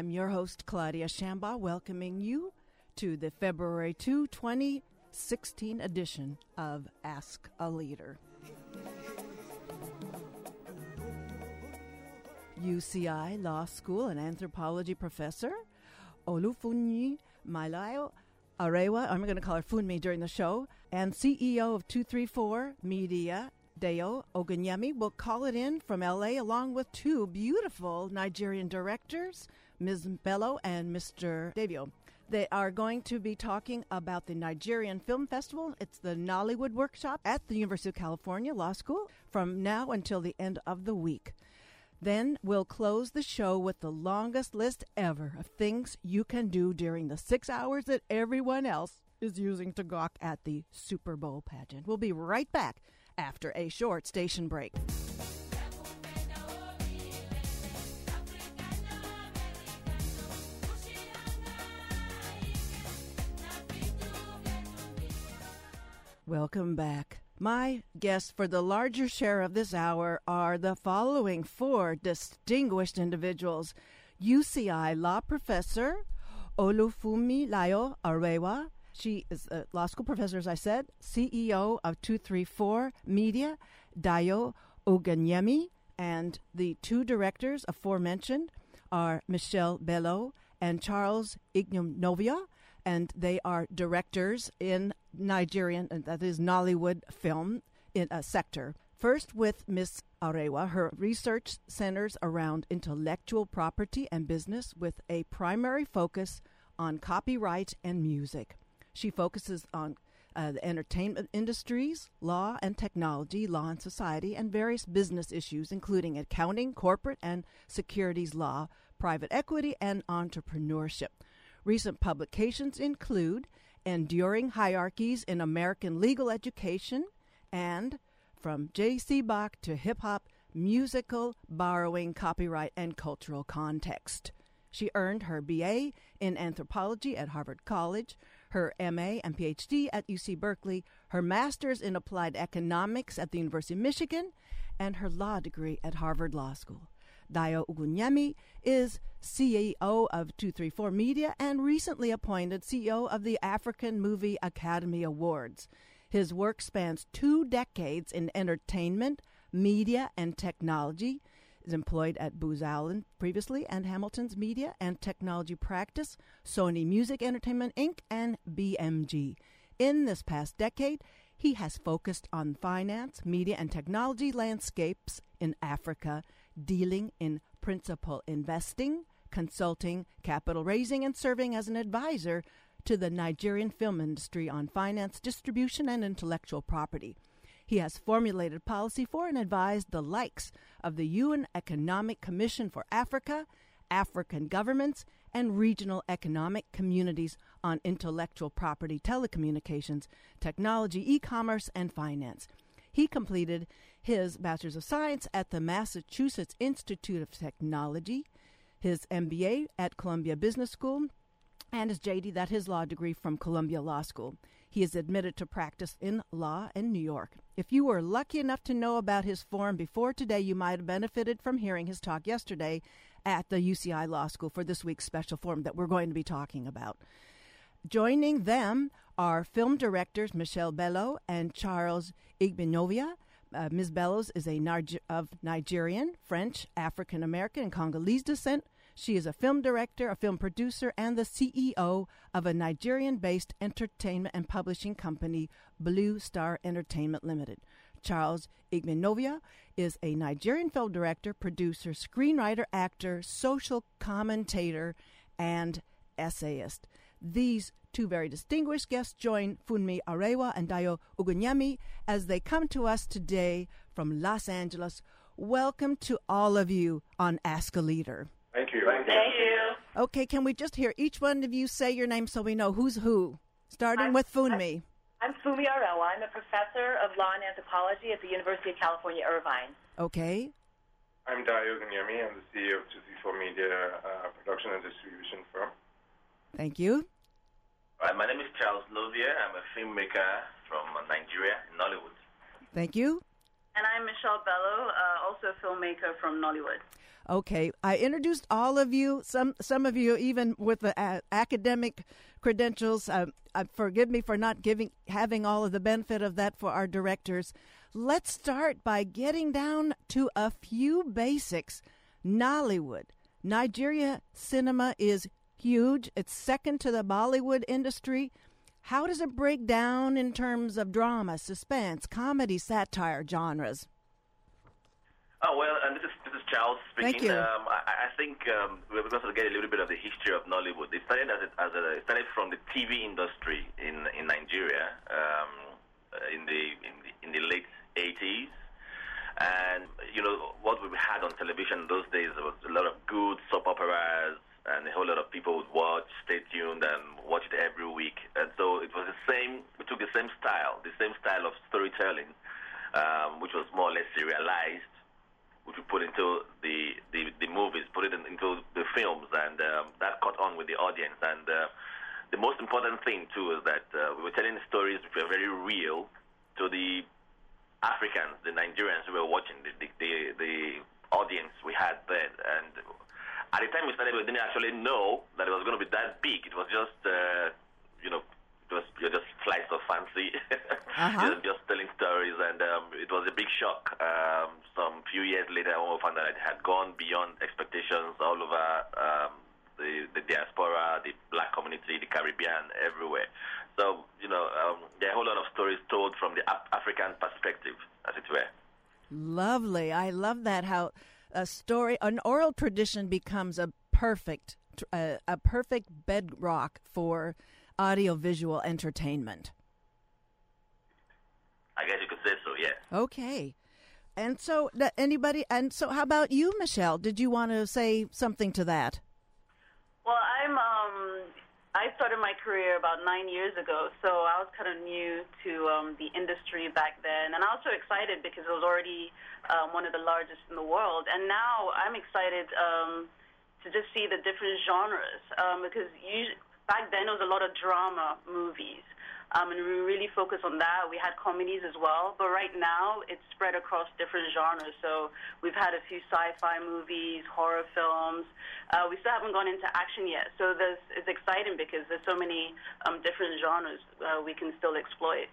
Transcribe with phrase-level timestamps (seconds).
[0.00, 2.54] I'm your host, Claudia Shamba, welcoming you
[2.96, 8.18] to the February 2, 2016 edition of Ask a Leader.
[12.64, 15.52] UCI Law School and anthropology professor
[16.26, 18.12] Olufunyi Malayo
[18.58, 23.52] Arewa, I'm going to call her Funmi during the show, and CEO of 234 Media,
[23.78, 29.46] Dayo Ogunyemi, will call it in from LA along with two beautiful Nigerian directors,
[29.80, 30.06] Ms.
[30.22, 31.54] Bello and Mr.
[31.54, 31.90] Davio.
[32.28, 35.74] They are going to be talking about the Nigerian Film Festival.
[35.80, 40.36] It's the Nollywood Workshop at the University of California Law School from now until the
[40.38, 41.32] end of the week.
[42.00, 46.72] Then we'll close the show with the longest list ever of things you can do
[46.72, 51.42] during the six hours that everyone else is using to gawk at the Super Bowl
[51.44, 51.86] pageant.
[51.86, 52.80] We'll be right back
[53.18, 54.72] after a short station break.
[66.30, 67.22] Welcome back.
[67.40, 73.74] My guests for the larger share of this hour are the following four distinguished individuals
[74.22, 76.06] UCI law professor
[76.56, 78.68] Olufunmilayo Arewa.
[78.92, 83.58] She is a law school professor, as I said, CEO of 234 Media,
[84.00, 84.54] Dayo
[84.86, 88.52] Ogunyemi, and the two directors aforementioned
[88.92, 92.42] are Michelle Bello and Charles Igbinovia
[92.84, 97.62] and they are directors in Nigerian, and that is Nollywood film
[97.94, 98.74] in a sector.
[98.98, 105.84] First, with Miss Arewa, her research centers around intellectual property and business with a primary
[105.84, 106.42] focus
[106.78, 108.56] on copyright and music.
[108.92, 109.96] She focuses on
[110.36, 116.18] uh, the entertainment industries, law and technology, law and society, and various business issues, including
[116.18, 118.68] accounting, corporate and securities law,
[118.98, 121.08] private equity, and entrepreneurship.
[121.64, 123.46] Recent publications include
[123.86, 127.06] Enduring Hierarchies in American Legal Education
[127.50, 127.98] and
[128.38, 129.22] From J.C.
[129.22, 134.32] Bach to Hip Hop Musical Borrowing Copyright and Cultural Context.
[134.70, 138.16] She earned her BA in anthropology at Harvard College,
[138.50, 143.74] her MA and PhD at UC Berkeley, her master's in applied economics at the University
[143.74, 144.32] of Michigan,
[144.78, 146.90] and her law degree at Harvard Law School.
[147.30, 154.38] Dayo Ogunyemi is CEO of 234 Media and recently appointed CEO of the African Movie
[154.42, 155.68] Academy Awards.
[156.08, 161.22] His work spans two decades in entertainment, media, and technology.
[161.60, 167.22] He is employed at Booz Allen previously and Hamilton's Media and Technology Practice, Sony Music
[167.22, 169.36] Entertainment Inc., and BMG.
[169.78, 171.02] In this past decade,
[171.36, 176.22] he has focused on finance, media, and technology landscapes in Africa,
[176.62, 182.42] dealing in principal investing, consulting, capital raising, and serving as an advisor
[182.84, 187.16] to the Nigerian film industry on finance, distribution, and intellectual property.
[187.66, 190.50] He has formulated policy for and advised the likes
[190.82, 193.46] of the UN Economic Commission for Africa,
[193.90, 200.06] African governments, and regional economic communities on intellectual property, telecommunications,
[200.40, 202.48] technology, e commerce, and finance.
[202.92, 203.68] He completed
[204.02, 208.24] his Bachelor's of Science at the Massachusetts Institute of Technology,
[208.78, 211.06] his MBA at Columbia Business School,
[211.72, 214.36] and his JD, that his law degree from Columbia Law School.
[214.68, 217.32] He is admitted to practice in law in New York.
[217.56, 220.86] If you were lucky enough to know about his forum before today, you might have
[220.86, 222.80] benefited from hearing his talk yesterday
[223.26, 226.22] at the UCI Law School for this week's special forum that we're going to be
[226.22, 226.96] talking about.
[227.86, 233.14] Joining them are film directors Michelle Bello and Charles Igbinovia.
[233.54, 233.90] Uh, Ms.
[233.90, 238.64] Bellows is a Niger- of Nigerian, French, African American, and Congolese descent.
[238.94, 243.54] She is a film director, a film producer, and the CEO of a Nigerian based
[243.60, 245.48] entertainment and publishing company,
[245.78, 247.58] Blue Star Entertainment Limited.
[248.02, 249.40] Charles Igbinovia
[249.76, 254.94] is a Nigerian film director, producer, screenwriter, actor, social commentator,
[255.38, 255.82] and
[256.18, 256.86] essayist.
[257.22, 261.76] These two very distinguished guests join Funmi Arewa and Dayo Ogunyemi
[262.08, 265.02] as they come to us today from Los Angeles.
[265.36, 268.28] Welcome to all of you on Ask a Leader.
[268.54, 268.80] Thank you.
[268.86, 270.02] Thank you.
[270.02, 272.72] Okay, can we just hear each one of you say your name so we know
[272.72, 273.38] who's who?
[273.68, 274.82] Starting I'm- with Funmi.
[275.20, 276.16] I'm Funmi Arewa.
[276.16, 279.76] I'm a professor of law and anthropology at the University of California, Irvine.
[279.98, 280.50] Okay.
[281.26, 282.24] I'm Dayo Ogunyemi.
[282.24, 285.68] I'm the CEO of 234 Media uh, Production and Distribution firm.
[286.56, 287.06] Thank you.
[287.98, 289.34] Hi, my name is Charles Novia.
[289.44, 292.16] I'm a filmmaker from Nigeria, in Nollywood.
[292.74, 293.22] Thank you.
[293.76, 296.80] And I'm Michelle Bello, uh, also a filmmaker from Nollywood.
[297.28, 299.22] Okay, I introduced all of you.
[299.24, 302.04] Some some of you even with the uh, academic
[302.40, 303.08] credentials.
[303.08, 306.72] Uh, uh, forgive me for not giving having all of the benefit of that for
[306.72, 307.52] our directors.
[307.94, 311.82] Let's start by getting down to a few basics.
[312.24, 313.04] Nollywood,
[313.42, 315.28] Nigeria cinema is
[315.60, 316.10] huge.
[316.16, 318.32] It's second to the Bollywood industry.
[318.82, 323.86] How does it break down in terms of drama, suspense, comedy, satire genres?
[325.42, 327.12] Oh well, and this is this is Charles speaking.
[327.12, 327.32] Thank you.
[327.32, 330.36] Um, I, I think um, we're going to get a little bit of the history
[330.36, 330.92] of Nollywood.
[330.92, 334.92] It started as a, as a it started from the TV industry in in Nigeria
[335.08, 335.52] um,
[336.34, 337.64] in the in the in the late
[337.96, 338.52] 80s.
[339.40, 343.38] And you know what we had on television those days was a lot of good
[343.50, 344.36] soap operas,
[344.66, 348.20] and a whole lot of people would watch, stay tuned, and watch it every week.
[348.36, 349.62] And so it was the same.
[349.78, 352.28] We took the same style, the same style of storytelling,
[352.94, 354.84] um, which was more or less serialized
[355.64, 359.60] which we put into the, the, the movies, put it in, into the films, and
[359.60, 361.14] um, that caught on with the audience.
[361.22, 361.68] And uh,
[362.32, 365.46] the most important thing, too, is that uh, we were telling stories which were very
[365.46, 366.10] real
[366.58, 367.06] to the
[367.82, 370.12] Africans, the Nigerians who were watching, the, the, the,
[370.42, 370.54] the
[371.12, 372.72] audience we had there, And
[373.52, 375.90] at the time we started, we didn't actually know that it was going to be
[375.90, 376.46] that big.
[376.46, 377.50] It was just, uh,
[378.02, 378.22] you know,
[378.70, 380.30] it was you're just flights of fancy,
[381.00, 381.18] Uh-huh.
[381.30, 383.96] just, just telling stories, and um, it was a big shock.
[384.02, 388.38] Um, some few years later, when we found that it had gone beyond expectations all
[388.38, 388.66] over
[388.98, 389.32] um,
[389.78, 393.26] the the diaspora, the black community, the Caribbean, everywhere.
[393.78, 396.68] So you know, um, there are a whole lot of stories told from the Af-
[396.74, 397.74] African perspective,
[398.06, 398.46] as it were.
[399.10, 399.90] Lovely.
[399.92, 400.92] I love that how
[401.32, 404.56] a story, an oral tradition becomes a perfect,
[404.92, 407.36] uh, a perfect bedrock for
[407.78, 409.52] audiovisual entertainment.
[411.76, 412.50] I guess you could say so.
[412.60, 412.74] Yes.
[412.92, 413.54] Okay.
[414.16, 416.98] And so, anybody, and so, how about you, Michelle?
[416.98, 419.00] Did you want to say something to that?
[420.04, 421.20] Well, I'm um,
[421.70, 425.52] I started my career about nine years ago, so I was kind of new to
[425.70, 429.14] um, the industry back then, and I was so excited because it was already
[429.46, 433.06] um, one of the largest in the world, and now I'm excited um,
[433.62, 437.38] to just see the different genres um, because usually, back then it was a lot
[437.38, 438.82] of drama movies.
[439.32, 440.90] Um, and we really focus on that.
[440.90, 444.74] We had comedies as well, but right now it's spread across different genres.
[444.82, 448.26] So we've had a few sci-fi movies, horror films.
[448.74, 450.34] Uh, we still haven't gone into action yet.
[450.34, 452.54] So this is exciting because there's so many
[452.90, 455.30] um, different genres uh, we can still exploit.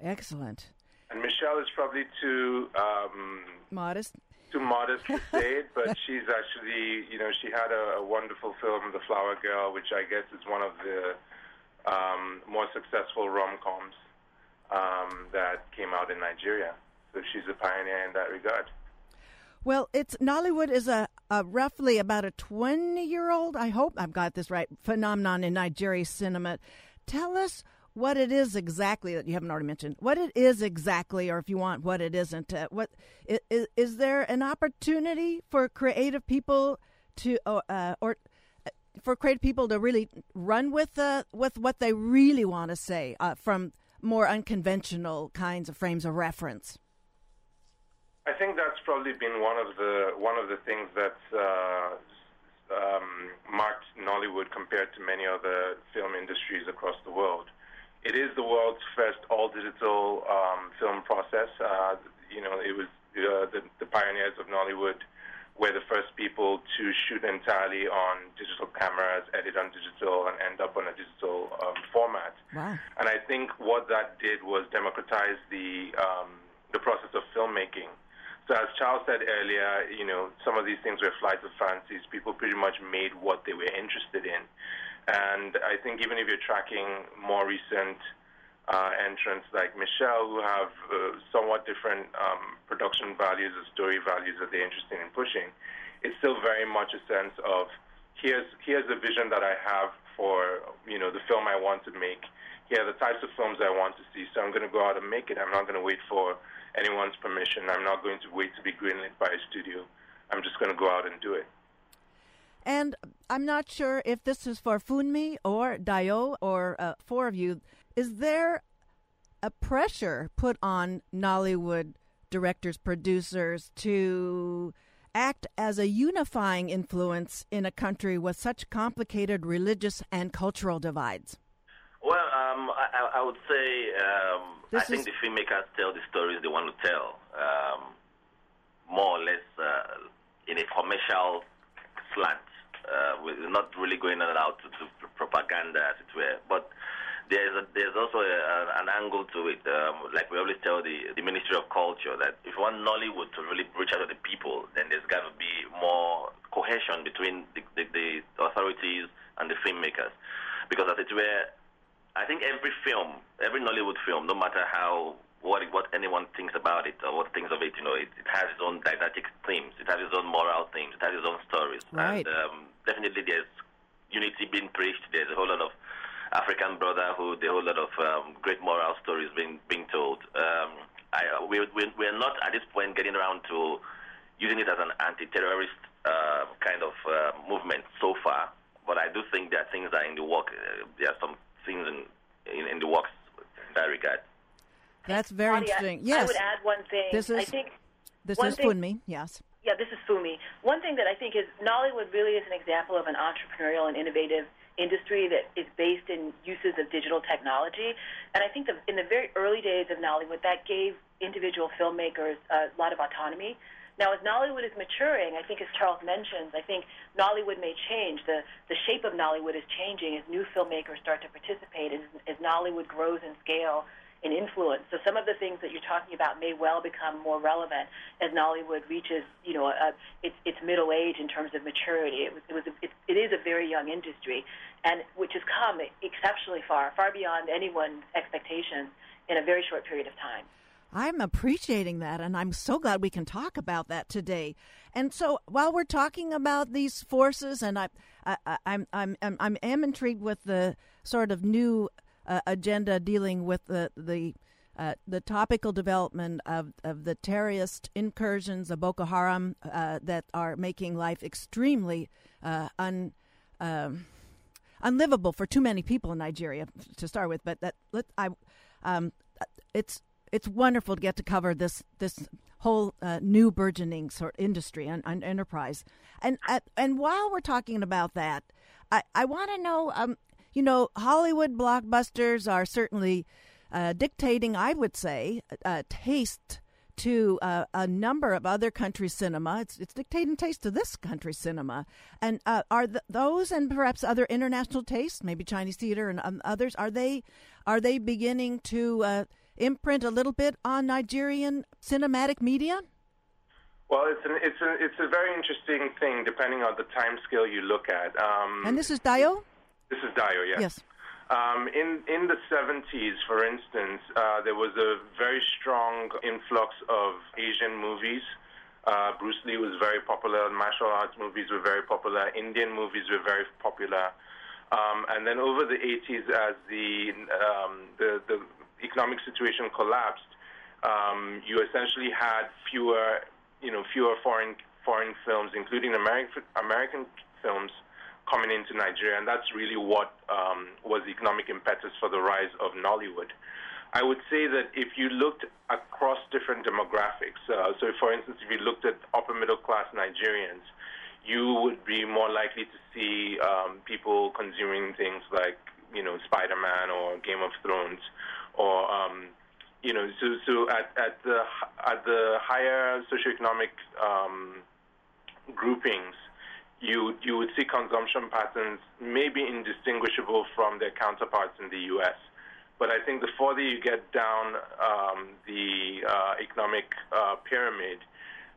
[0.00, 0.68] Excellent.
[1.10, 4.12] And Michelle is probably too um, Modest.
[4.52, 8.54] too modest to say it, but she's actually, you know, she had a, a wonderful
[8.60, 11.14] film, The Flower Girl, which I guess is one of the
[11.86, 13.94] um, more successful rom-coms
[14.70, 16.74] um, that came out in Nigeria.
[17.12, 18.66] So she's a pioneer in that regard.
[19.64, 24.12] Well, it's Nollywood is a, a roughly about a 20 year old, I hope I've
[24.12, 26.58] got this right, phenomenon in Nigeria cinema.
[27.06, 29.96] Tell us what it is exactly that you haven't already mentioned.
[30.00, 32.52] What it is exactly, or if you want, what it isn't.
[32.52, 32.90] Uh, what
[33.26, 36.78] is, is there an opportunity for creative people
[37.16, 38.18] to, uh, or
[39.02, 43.16] for creative people to really run with uh, with what they really want to say
[43.20, 43.72] uh, from
[44.02, 46.78] more unconventional kinds of frames of reference?
[48.26, 51.94] I think that's probably been one of the one of the things that uh,
[52.74, 57.46] um, marked Nollywood compared to many other film industries across the world.
[58.04, 61.50] It is the world's first all-digital um, film process.
[61.58, 61.96] Uh,
[62.30, 62.86] you know, it was
[63.16, 64.98] uh, the, the pioneers of Nollywood
[65.58, 70.60] were the first people to shoot entirely on digital cameras, edit on digital, and end
[70.60, 72.36] up on a digital um, format.
[72.52, 72.76] Wow.
[73.00, 77.88] And I think what that did was democratize the um, the process of filmmaking.
[78.48, 82.04] So as Charles said earlier, you know, some of these things were flights of fancies.
[82.12, 84.42] People pretty much made what they were interested in.
[85.08, 87.98] And I think even if you're tracking more recent
[88.68, 90.96] uh, entrants like Michelle, who have uh,
[91.30, 95.54] somewhat different um, production values or story values that they're interested in pushing,
[96.02, 97.68] it's still very much a sense of
[98.20, 101.92] here's here's the vision that I have for you know the film I want to
[101.94, 102.26] make.
[102.68, 104.26] Here are the types of films I want to see.
[104.34, 105.38] So I'm going to go out and make it.
[105.38, 106.34] I'm not going to wait for
[106.76, 107.70] anyone's permission.
[107.70, 109.84] I'm not going to wait to be greenlit by a studio.
[110.32, 111.46] I'm just going to go out and do it.
[112.64, 112.96] And
[113.30, 117.60] I'm not sure if this is for Funmi or Dio or uh, four of you.
[117.96, 118.62] Is there
[119.42, 121.94] a pressure put on Nollywood
[122.30, 124.74] directors, producers to
[125.14, 131.38] act as a unifying influence in a country with such complicated religious and cultural divides?
[132.04, 136.48] Well, um, I, I would say um, I think the filmmakers tell the stories they
[136.48, 137.80] want to tell, um,
[138.92, 140.04] more or less uh,
[140.46, 141.44] in a commercial
[142.14, 142.44] slant.
[142.84, 146.36] Uh, we're not really going out to, to propaganda, as it were.
[146.46, 146.68] But
[147.30, 149.60] there's a, there's also a, an angle to it.
[149.66, 153.32] Um, like we always tell the the Ministry of Culture that if you want Nollywood
[153.34, 157.44] to really reach out to the people, then there's got to be more cohesion between
[157.54, 158.08] the, the, the
[158.40, 159.06] authorities
[159.38, 160.14] and the filmmakers,
[160.70, 161.44] because as it were,
[162.16, 166.86] I think every film, every Nollywood film, no matter how what what anyone thinks about
[166.86, 169.74] it or what thinks of it, you know, it, it has its own didactic themes,
[169.78, 172.26] it has its own moral themes, it has its own stories, right.
[172.26, 173.46] and um, definitely there's
[174.10, 175.02] unity being preached.
[175.12, 175.70] There's a whole lot of
[176.32, 180.18] African brotherhood, a whole lot of um, great moral stories being being told.
[180.34, 180.70] Um,
[181.12, 183.78] I, we, we, we're not at this point getting around to
[184.38, 185.72] using it as an anti-terrorist
[186.04, 188.50] uh, kind of uh, movement so far,
[188.86, 190.48] but I do think there are things that are in the work.
[190.50, 192.04] Uh, there are some things in,
[192.52, 194.20] in, in the works in that regard.
[195.06, 196.00] That's very Claudia, interesting.
[196.02, 196.22] Yes.
[196.22, 197.08] I would add one thing.
[197.12, 197.68] This is I think
[198.24, 198.98] this is thing- Funmi.
[199.06, 199.40] Yes.
[199.64, 200.36] yeah, this is Funmi.
[200.62, 203.96] One thing that I think is Nollywood really is an example of an entrepreneurial and
[203.96, 204.46] innovative
[204.78, 207.96] industry that is based in uses of digital technology.
[208.34, 212.36] And I think that in the very early days of Nollywood, that gave individual filmmakers
[212.50, 213.56] a lot of autonomy.
[213.98, 216.84] Now, as Nollywood is maturing, I think as Charles mentions, I think
[217.16, 218.20] Nollywood may change.
[218.26, 222.36] The, the shape of Nollywood is changing as new filmmakers start to participate, as, as
[222.36, 223.88] Nollywood grows in scale
[224.24, 224.82] and influence.
[224.90, 227.88] So some of the things that you're talking about may well become more relevant
[228.20, 229.70] as Nollywood reaches, you know,
[230.22, 232.24] its, its middle age in terms of maturity.
[232.24, 234.44] It, was, it, was a, it, it is a very young industry,
[234.84, 238.88] and which has come exceptionally far, far beyond anyone's expectations
[239.28, 240.44] in a very short period of time.
[240.92, 244.54] I'm appreciating that, and I'm so glad we can talk about that today.
[244.94, 247.88] And so, while we're talking about these forces, and I,
[248.24, 251.90] I, I I'm, I'm, I'm, I'm am intrigued with the sort of new
[252.26, 254.34] uh, agenda dealing with the the
[254.78, 260.54] uh, the topical development of, of the terrorist incursions of Boko Haram uh, that are
[260.54, 262.08] making life extremely
[262.42, 263.12] uh, un.
[263.58, 264.04] Um,
[264.82, 266.66] unlivable for too many people in Nigeria
[266.96, 267.42] to start with.
[267.44, 268.28] But that let I,
[268.82, 269.12] um,
[269.74, 270.02] it's
[270.32, 272.28] it's wonderful to get to cover this this
[272.58, 275.84] whole uh, new burgeoning sort of industry and, and enterprise.
[276.22, 278.44] And uh, and while we're talking about that,
[278.90, 280.16] I I want to know, um,
[280.56, 283.26] you know, Hollywood blockbusters are certainly
[283.70, 286.60] uh, dictating, I would say, uh, taste
[286.96, 289.60] to uh, a number of other countries' cinema.
[289.60, 291.84] It's it's dictating taste to this country's cinema.
[292.22, 296.40] And uh, are th- those and perhaps other international tastes, maybe Chinese theater and um,
[296.42, 297.22] others, are they
[297.66, 299.24] are they beginning to uh,
[299.58, 302.80] imprint a little bit on Nigerian cinematic media?
[303.90, 307.46] Well, it's an, it's a it's a very interesting thing depending on the time scale
[307.46, 308.18] you look at.
[308.18, 309.44] Um, And this is Dio.
[309.90, 310.60] This is Dio, yes.
[310.60, 310.80] Yes.
[311.28, 317.14] Um, in in the 70s, for instance, uh, there was a very strong influx of
[317.36, 318.22] Asian movies.
[318.86, 320.48] Uh, Bruce Lee was very popular.
[320.50, 322.30] Martial arts movies were very popular.
[322.38, 324.14] Indian movies were very popular.
[324.70, 327.10] Um, and then over the 80s, as the
[327.42, 328.38] um, the, the
[328.82, 330.30] economic situation collapsed,
[330.82, 333.26] um, you essentially had fewer,
[333.62, 337.06] you know, fewer foreign foreign films, including American American
[337.42, 337.72] films,
[338.30, 342.50] coming into Nigeria, and that's really what um, was the economic impetus for the rise
[342.60, 343.30] of Nollywood.
[343.92, 348.50] I would say that if you looked across different demographics, uh, so for instance, if
[348.50, 350.66] you looked at upper middle class Nigerians,
[351.24, 355.58] you would be more likely to see um, people consuming things like,
[355.94, 358.00] you know, Spider Man or Game of Thrones,
[358.54, 359.26] or um,
[359.82, 361.42] you know, so so at, at the
[361.86, 363.70] at the higher socioeconomic
[364.02, 364.56] um,
[365.54, 366.14] groupings,
[366.80, 372.16] you you would see consumption patterns maybe indistinguishable from their counterparts in the U.S.
[372.78, 377.98] But I think the further you get down um, the uh, economic uh, pyramid,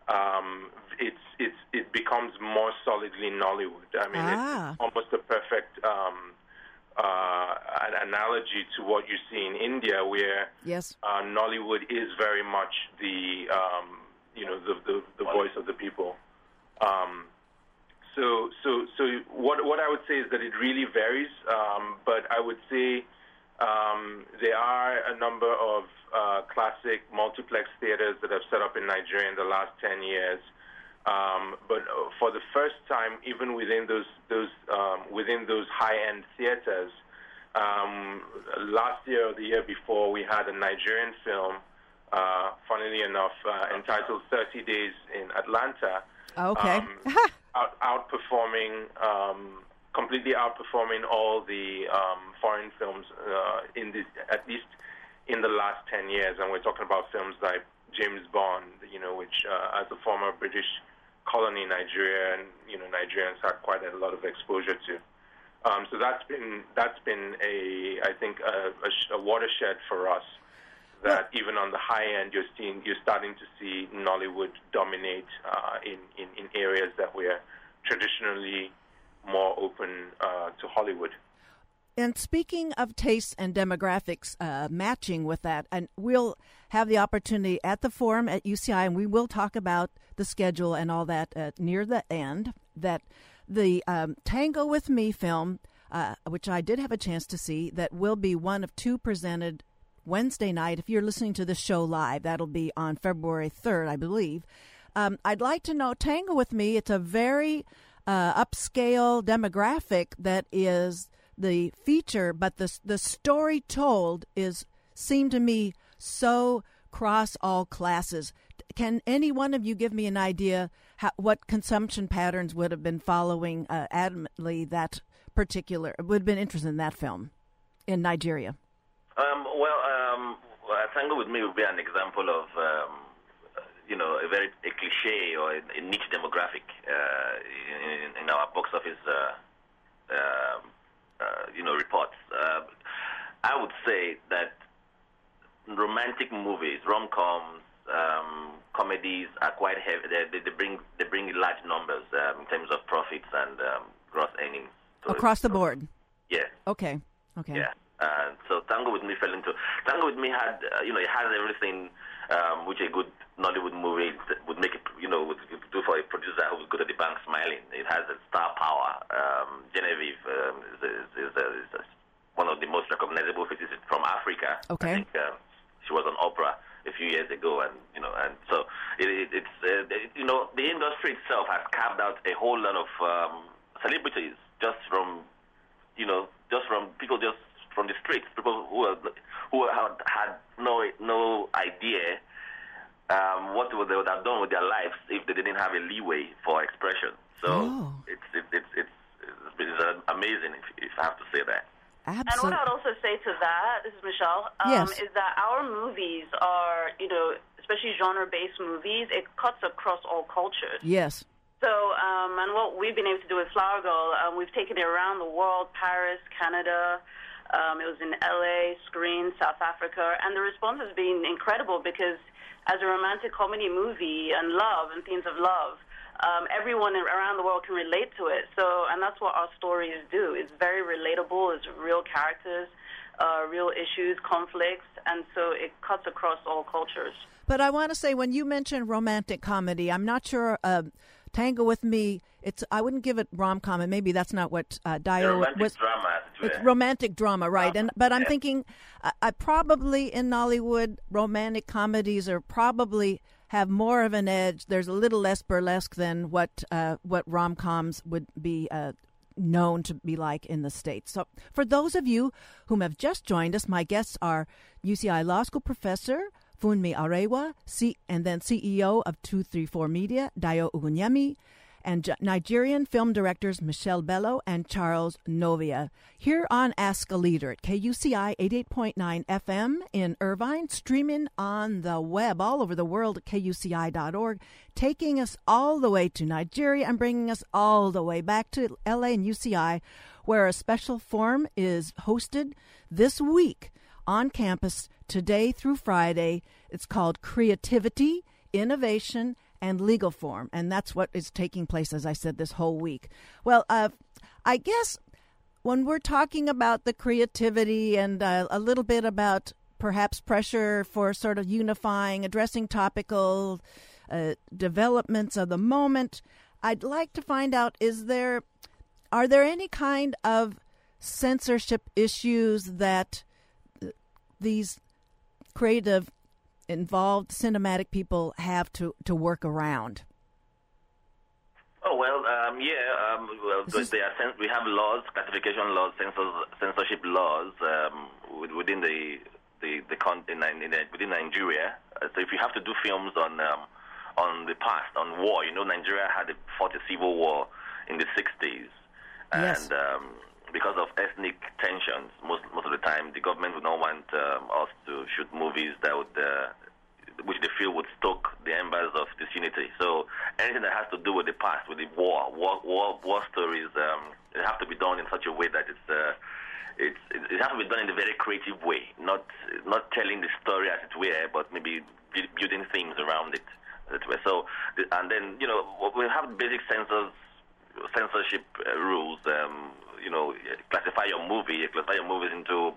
[0.09, 3.91] um, it's it's it becomes more solidly Nollywood.
[3.97, 4.71] I mean, Ah.
[4.71, 6.33] it's almost a perfect um,
[6.97, 7.55] uh,
[7.87, 10.97] an analogy to what you see in India, where Yes.
[11.03, 13.99] uh, Nollywood is very much the um,
[14.35, 16.17] you know the, the the voice of the people.
[16.81, 17.23] Um,
[18.19, 22.27] so so so what what I would say is that it really varies, um, but
[22.29, 23.05] I would say
[23.59, 25.83] um, there are a number of
[26.13, 30.39] uh, classic multiplex theaters that have set up in Nigeria in the last ten years.
[31.05, 36.23] Um, but uh, for the first time, even within those those um, within those high-end
[36.37, 36.91] theaters,
[37.55, 38.21] um,
[38.67, 41.55] last year or the year before, we had a Nigerian film,
[42.11, 46.03] uh, funnily enough, uh, entitled 30 Days in Atlanta,
[46.37, 46.77] Okay.
[46.77, 46.89] um,
[47.55, 49.63] out, outperforming, um,
[49.93, 54.67] completely outperforming all the um, foreign films uh, in this, at least
[55.27, 59.15] in the last 10 years, and we're talking about films like James Bond, you know,
[59.15, 60.65] which uh, as a former British
[61.25, 64.93] colony, Nigeria, and you know, Nigerians had quite a lot of exposure to.
[65.69, 70.23] Um, so that's been that's been a I think a, a, a watershed for us.
[71.03, 75.77] That even on the high end, you're seeing you're starting to see Nollywood dominate uh,
[75.85, 77.39] in, in in areas that we're
[77.85, 78.71] traditionally
[79.27, 79.89] more open
[80.19, 81.11] uh, to Hollywood.
[81.97, 86.37] And speaking of tastes and demographics uh, matching with that, and we'll
[86.69, 90.73] have the opportunity at the forum at UCI, and we will talk about the schedule
[90.75, 92.53] and all that uh, near the end.
[92.73, 93.01] That
[93.49, 95.59] the um, Tango with Me film,
[95.91, 98.97] uh, which I did have a chance to see, that will be one of two
[98.97, 99.63] presented
[100.05, 100.79] Wednesday night.
[100.79, 104.43] If you're listening to the show live, that'll be on February 3rd, I believe.
[104.95, 106.77] Um, I'd like to know Tango with Me.
[106.77, 107.65] It's a very
[108.07, 115.39] uh, upscale demographic that is the feature, but the the story told is seemed to
[115.39, 118.33] me so cross all classes.
[118.75, 122.83] Can any one of you give me an idea how, what consumption patterns would have
[122.83, 125.01] been following uh, adamantly that
[125.35, 127.31] particular would have been interested in that film
[127.87, 128.55] in Nigeria?
[129.19, 130.37] Um, well, um,
[130.95, 132.91] Tango with Me would be an example of um,
[133.87, 137.33] you know a very a cliche or a, a niche demographic uh,
[138.15, 138.99] in, in, our box office.
[139.05, 139.33] Uh,
[140.11, 140.61] um,
[141.19, 142.15] uh, you know, reports.
[142.31, 142.61] Uh,
[143.43, 144.53] I would say that
[145.67, 147.61] romantic movies, rom-coms,
[147.93, 150.07] um, comedies are quite heavy.
[150.09, 154.29] They, they, bring they bring large numbers um, in terms of profits and um, gross
[154.41, 154.69] earnings.
[155.05, 155.87] So Across the board.
[156.29, 156.47] Yeah.
[156.67, 156.99] Okay.
[157.37, 157.55] Okay.
[157.55, 157.73] Yeah.
[157.99, 159.51] Uh, so Tango with Me fell into
[159.85, 161.89] Tango with Me had uh, you know it has everything
[162.29, 164.11] um, which a good Nollywood movie
[164.47, 165.39] would make it, you know, would
[165.71, 167.63] do for a producer who would go to the bank smiling.
[167.71, 168.99] It has a star power.
[169.09, 171.33] Um, Genevieve um, is, is, is,
[171.73, 171.87] is,
[172.35, 174.59] one of the most recognizable faces from Africa.
[174.69, 174.91] Okay.
[174.91, 175.35] I think uh,
[175.87, 176.55] she was on Oprah
[176.87, 178.63] a few years ago, and you know, and so
[178.99, 179.83] it, it, it's uh,
[180.15, 183.43] you know the industry itself has carved out a whole lot of um,
[183.83, 185.19] celebrities just from
[185.97, 187.43] you know just from people just
[187.79, 188.99] from the streets, people who are,
[189.55, 192.19] who had had no no idea
[193.07, 196.27] um, what they would have done with their lives if they didn't have a leeway
[196.43, 197.15] for expression.
[197.39, 197.93] So oh.
[198.03, 198.95] it's, it, it's it's
[199.63, 199.79] it's
[200.11, 201.71] amazing if, if I have to say that.
[202.03, 202.35] Absolutely.
[202.35, 204.91] And what I would also say to that, this is Michelle, um, yes.
[204.99, 210.81] is that our movies are, you know, especially genre-based movies, it cuts across all cultures.
[210.81, 211.23] Yes.
[211.61, 214.79] So, um, and what we've been able to do with Flower Girl, um, we've taken
[214.79, 217.03] it around the world, Paris, Canada,
[217.51, 222.21] um, it was in LA, screen, South Africa, and the response has been incredible because
[222.67, 225.81] as a romantic comedy movie and love and themes of love,
[226.21, 228.45] um, everyone around the world can relate to it.
[228.55, 230.35] So, and that's what our stories do.
[230.37, 231.55] It's very relatable.
[231.55, 232.67] It's real characters,
[233.17, 237.15] uh, real issues, conflicts, and so it cuts across all cultures.
[237.47, 240.59] But I want to say, when you mentioned romantic comedy, I'm not sure.
[240.63, 240.83] Uh,
[241.33, 242.21] Tango with Me.
[242.41, 245.61] It's I wouldn't give it rom com, and maybe that's not what uh, Dio romantic
[245.61, 245.73] was.
[245.75, 246.08] Drama,
[246.41, 247.75] it's romantic drama, right?
[247.75, 248.27] And but I'm yeah.
[248.27, 248.65] thinking,
[249.03, 254.65] uh, I probably in Nollywood, romantic comedies are probably have more of an edge.
[254.67, 258.67] There's a little less burlesque than what uh, what rom coms would be.
[258.71, 258.93] Uh,
[259.41, 261.13] known to be like in the States.
[261.13, 262.33] So, for those of you
[262.65, 264.47] whom have just joined us, my guests are
[264.85, 266.23] UCI Law School professor
[266.61, 271.35] Funmi Arewa, C- and then CEO of 234 Media, Dayo Ogunyemi,
[271.89, 275.89] and Nigerian film directors Michelle Bello and Charles Novia.
[276.19, 282.39] Here on Ask a Leader at KUCI 88.9 FM in Irvine, streaming on the web
[282.39, 284.39] all over the world at kuci.org,
[284.75, 288.77] taking us all the way to Nigeria and bringing us all the way back to
[288.85, 289.81] LA and UCI,
[290.25, 292.53] where a special forum is hosted
[292.91, 293.71] this week
[294.05, 296.43] on campus today through Friday.
[296.69, 298.23] It's called Creativity,
[298.53, 300.49] Innovation, and Legal Form.
[300.53, 303.09] And that's what is taking place, as I said, this whole week.
[303.43, 303.89] Well, uh,
[304.45, 304.97] I guess
[305.61, 311.13] when we're talking about the creativity and uh, a little bit about perhaps pressure for
[311.13, 313.61] sort of unifying, addressing topical
[314.09, 316.21] uh, developments of the moment,
[316.61, 318.43] I'd like to find out is there
[319.11, 320.55] are there any kind of
[320.99, 323.23] censorship issues that
[324.39, 324.79] these
[325.53, 326.09] creative,
[326.69, 330.03] involved cinematic people have to, to work around?
[331.83, 333.15] Oh well, um, yeah.
[333.15, 333.93] Um, well, is...
[333.93, 335.93] are, we have laws, classification laws,
[336.59, 339.17] censorship laws um, within the
[339.61, 341.75] the, the con- in, in, within Nigeria.
[342.01, 343.59] Uh, so if you have to do films on um,
[344.17, 347.47] on the past, on war, you know, Nigeria had a, fought a civil war
[347.87, 348.67] in the '60s,
[349.33, 349.63] yes.
[349.63, 350.03] and um,
[350.51, 354.49] because of ethnic tensions, most most of the time, the government would not want um,
[354.51, 356.49] us to shoot movies that would, uh,
[357.25, 359.69] which they feel would stoke the embers of disunity.
[359.79, 360.07] So
[360.39, 363.69] anything that has to do with the past, with the war, war, war, war stories,
[363.75, 365.87] um, it have to be done in such a way that it's.
[365.89, 366.13] Uh,
[366.79, 369.25] it's, it has to be done in a very creative way, not
[369.67, 371.81] not telling the story as it were, but maybe
[372.39, 373.43] building themes around it.
[374.23, 374.45] So,
[374.77, 377.11] and then you know we have basic censors,
[377.95, 379.19] censorship uh, rules.
[379.25, 379.71] Um,
[380.03, 380.33] you know,
[380.69, 382.73] classify your movie, classify your movies into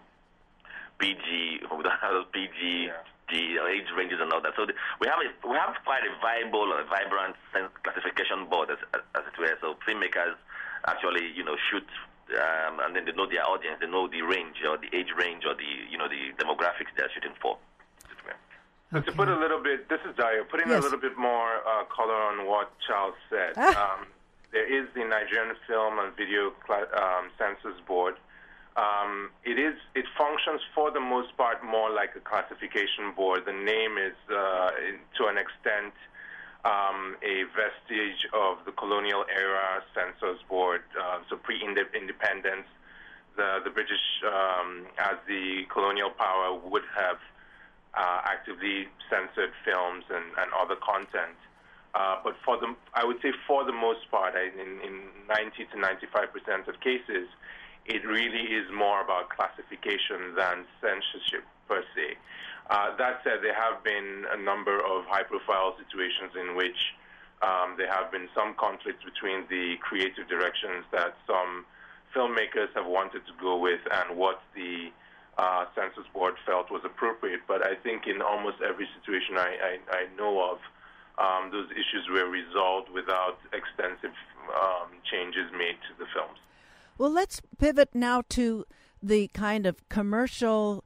[0.99, 2.93] PG, we don't have PG, yeah.
[3.31, 4.55] G, age ranges and all that.
[4.57, 7.35] So the, we have a, we have quite a viable, a vibrant
[7.83, 9.57] classification board, as, as it were.
[9.61, 10.35] So filmmakers
[10.87, 11.87] actually, you know, shoot.
[12.33, 15.45] Um, and then they know their audience, they know the range or the age range
[15.45, 17.59] or the you know the demographics they're shooting for.
[18.93, 19.11] So okay.
[19.11, 20.81] to put a little bit, this is Dio, putting yes.
[20.81, 23.55] a little bit more uh, color on what Charles said.
[23.57, 23.97] Ah.
[23.97, 24.07] Um,
[24.53, 28.15] there is the Nigerian Film and Video um, Censors Board.
[28.77, 33.45] Um, it is it functions for the most part more like a classification board.
[33.45, 34.71] The name is uh,
[35.19, 35.93] to an extent
[36.65, 42.69] um, a vestige of the colonial era censors board, uh, so pre-independence.
[43.37, 47.19] The the British, um, as the colonial power, would have
[47.95, 51.37] uh, actively censored films and, and other content.
[51.95, 55.79] Uh, but for the, I would say for the most part, in, in 90 to
[55.79, 57.29] 95 percent of cases,
[57.87, 62.17] it really is more about classification than censorship per se.
[62.71, 66.95] Uh, that said, there have been a number of high-profile situations in which
[67.43, 71.67] um, there have been some conflicts between the creative directions that some
[72.15, 74.93] filmmakers have wanted to go with and what the
[75.39, 77.41] uh, censors board felt was appropriate.
[77.49, 80.59] But I think in almost every situation I, I, I know of,
[81.23, 84.17] um, those issues were resolved without extensive
[84.55, 86.39] um, changes made to the films.
[86.99, 88.65] Well, let's pivot now to
[89.03, 90.85] the kind of commercial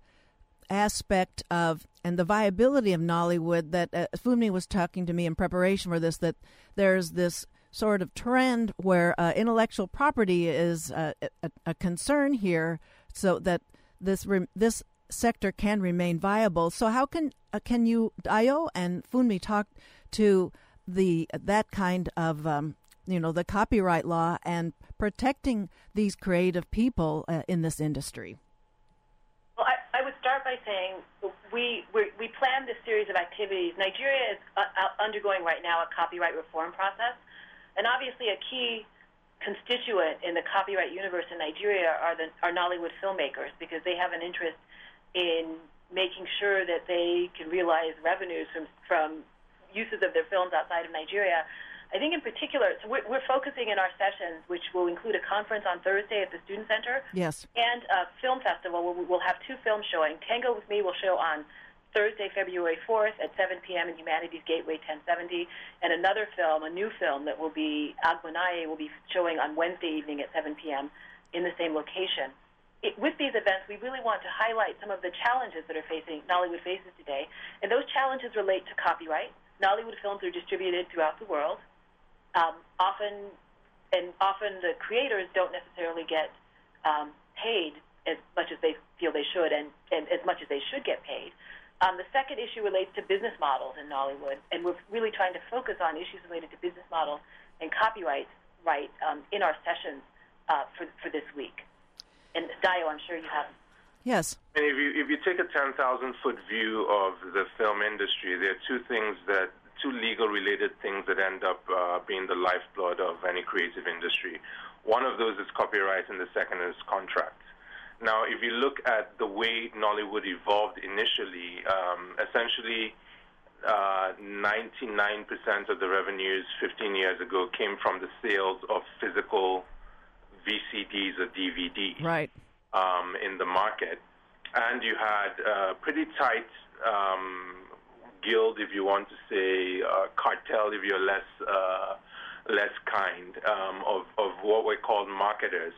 [0.69, 5.35] aspect of and the viability of Nollywood that uh, Funmi was talking to me in
[5.35, 6.37] preparation for this that
[6.75, 12.81] there's this sort of trend where uh, intellectual property is uh, a, a, concern here
[13.13, 13.61] so that
[14.01, 19.05] this re- this sector can remain viable so how can uh, can you Dio and
[19.05, 19.69] Funmi talk
[20.13, 20.53] to
[20.87, 27.25] the that kind of um, you know the copyright law and protecting these creative people
[27.29, 28.39] uh, in this industry?
[29.57, 31.01] Well, I, I, would start by saying
[31.53, 33.73] we we planned this series of activities.
[33.79, 34.63] Nigeria is uh,
[35.03, 37.17] undergoing right now a copyright reform process,
[37.77, 38.87] and obviously a key
[39.41, 44.13] constituent in the copyright universe in Nigeria are the are Nollywood filmmakers because they have
[44.13, 44.57] an interest
[45.15, 45.57] in
[45.93, 49.25] making sure that they can realize revenues from from
[49.75, 51.45] uses of their films outside of Nigeria.
[51.95, 55.23] I think in particular, so we're, we're, focusing in our sessions, which will include a
[55.23, 57.03] conference on Thursday at the Student Center.
[57.15, 57.47] Yes.
[57.55, 60.19] And a film festival where we'll have two films showing.
[60.27, 61.47] Tango with Me will show on
[61.95, 63.89] Thursday, February 4th at 7 p.m.
[63.89, 65.49] in Humanities Gateway 1070.
[65.83, 69.95] And another film, a new film that will be Agbanaye, will be showing on Wednesday
[69.95, 70.91] evening at 7 p.m.
[71.33, 72.35] in the same location.
[72.83, 75.87] It, with these events, we really want to highlight some of the challenges that are
[75.89, 77.31] facing Nollywood faces today.
[77.63, 81.59] And those challenges relate to copyright Nollywood films are distributed throughout the world.
[82.35, 83.33] Um, often,
[83.93, 86.31] and often the creators don't necessarily get
[86.85, 87.73] um, paid
[88.07, 91.03] as much as they feel they should, and, and as much as they should get
[91.03, 91.33] paid.
[91.81, 95.43] Um, the second issue relates to business models in Nollywood, and we're really trying to
[95.51, 97.21] focus on issues related to business models
[97.61, 98.29] and copyright
[98.65, 100.01] right um, in our sessions
[100.49, 101.65] uh, for for this week.
[102.35, 103.47] And Dio, I'm sure you have
[104.07, 104.39] Yes.
[104.55, 108.39] And if you if you take a ten thousand foot view of the film industry,
[108.39, 109.51] there are two things that
[109.83, 114.39] two legal related things that end up uh, being the lifeblood of any creative industry.
[114.85, 117.43] One of those is copyright, and the second is contracts.
[118.01, 122.95] Now, if you look at the way Nollywood evolved initially, um, essentially.
[123.67, 125.27] Uh, 99%
[125.71, 129.65] of the revenues 15 years ago came from the sales of physical
[130.47, 132.01] VCDs or DVDs.
[132.05, 132.31] Right
[132.73, 133.99] um, in the market,
[134.55, 136.49] and you had a pretty tight
[136.87, 137.67] um,
[138.23, 141.95] guild, if you want to say, uh, cartel, if you're less uh,
[142.49, 145.75] less kind, um, of of what we call marketers.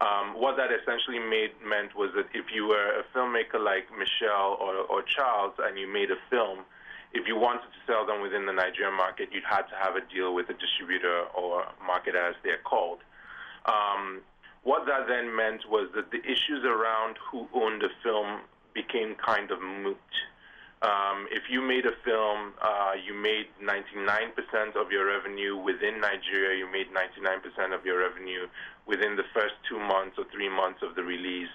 [0.00, 4.58] Um, what that essentially made meant was that if you were a filmmaker like Michelle
[4.60, 6.66] or, or Charles and you made a film,
[7.14, 10.02] if you wanted to sell them within the Nigerian market, you'd had to have a
[10.12, 12.98] deal with a distributor or marketer, as they're called.
[13.66, 14.20] Um,
[14.64, 18.40] what that then meant was that the issues around who owned the film
[18.72, 19.96] became kind of moot
[20.82, 26.58] Um, if you made a film, uh, you made 99% of your revenue within Nigeria,
[26.58, 28.44] you made 99% of your revenue
[28.84, 31.48] within the first two months or three months of the release.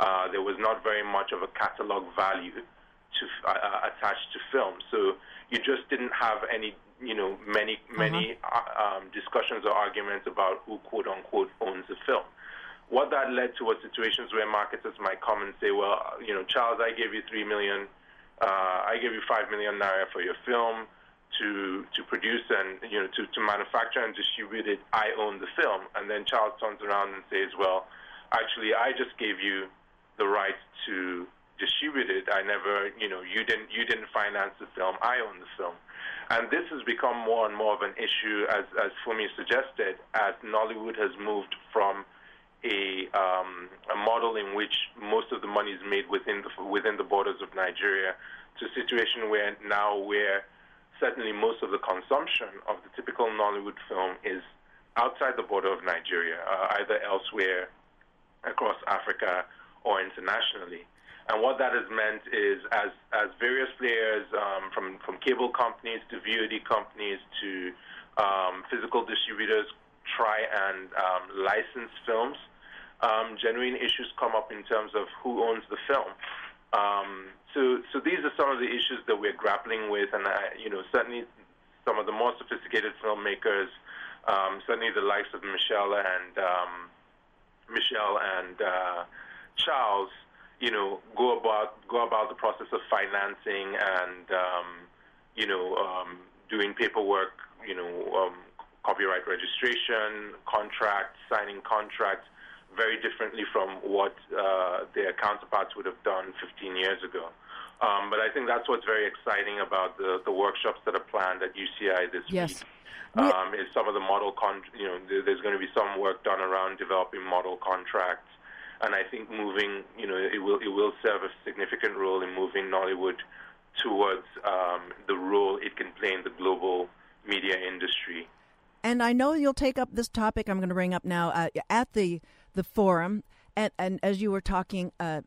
[0.00, 4.38] Uh, there was not very much of a catalog value to, uh, uh attached to
[4.50, 4.74] film.
[4.90, 5.14] So
[5.50, 8.98] you just didn't have any, you know, many, many uh-huh.
[8.98, 12.26] um, discussions or arguments about who, quote unquote, owns the film
[12.92, 16.44] what that led to was situations where marketers might come and say, well, you know,
[16.44, 17.88] Charles, I gave you three million
[18.42, 20.86] uh, I gave you five million naira for your film
[21.38, 24.80] to to produce and you know to, to manufacture and distribute it.
[24.92, 27.86] I own the film, and then Charles turns around and says, "Well,
[28.32, 29.70] actually, I just gave you
[30.18, 31.26] the right to
[31.58, 32.28] distribute it.
[32.32, 34.96] I never, you know, you didn't you didn't finance the film.
[35.00, 35.78] I own the film."
[36.30, 40.34] And this has become more and more of an issue, as as Funmi suggested, as
[40.44, 42.04] Nollywood has moved from
[42.64, 46.96] a, um, a model in which most of the money is made within the within
[46.96, 48.14] the borders of Nigeria
[48.58, 50.44] to a situation where now where
[51.00, 54.42] certainly most of the consumption of the typical Nollywood film is
[54.96, 57.68] outside the border of Nigeria, uh, either elsewhere
[58.44, 59.44] across Africa
[59.84, 60.86] or internationally.
[61.28, 66.00] And what that has meant is, as as various players, um, from from cable companies
[66.10, 67.72] to VOD companies to
[68.18, 69.66] um, physical distributors,
[70.16, 72.36] try and um, license films
[73.02, 76.10] um, genuine issues come up in terms of who owns the film.
[76.72, 80.56] Um, so, so these are some of the issues that we're grappling with, and I,
[80.62, 81.24] you know, certainly
[81.84, 83.68] some of the more sophisticated filmmakers,
[84.26, 86.88] um, certainly the likes of Michelle and um,
[87.68, 89.04] Michelle and uh,
[89.56, 90.10] Charles,
[90.60, 94.66] you know, go about go about the process of financing and um,
[95.34, 97.34] you know um, doing paperwork,
[97.66, 98.34] you know, um,
[98.84, 102.28] copyright registration, contracts, signing contracts
[102.76, 107.28] very differently from what uh, their counterparts would have done 15 years ago.
[107.82, 111.42] Um, but I think that's what's very exciting about the, the workshops that are planned
[111.42, 112.60] at UCI this yes.
[112.60, 112.68] week.
[113.14, 116.24] Um, is some of the model, con- you know, there's going to be some work
[116.24, 118.30] done around developing model contracts,
[118.80, 122.34] and I think moving, you know, it will it will serve a significant role in
[122.34, 123.16] moving Nollywood
[123.82, 126.88] towards um, the role it can play in the global
[127.28, 128.28] media industry.
[128.82, 131.48] And I know you'll take up this topic I'm going to bring up now uh,
[131.70, 132.20] at the
[132.54, 133.24] the forum,
[133.56, 135.22] and, and as you were talking, uh,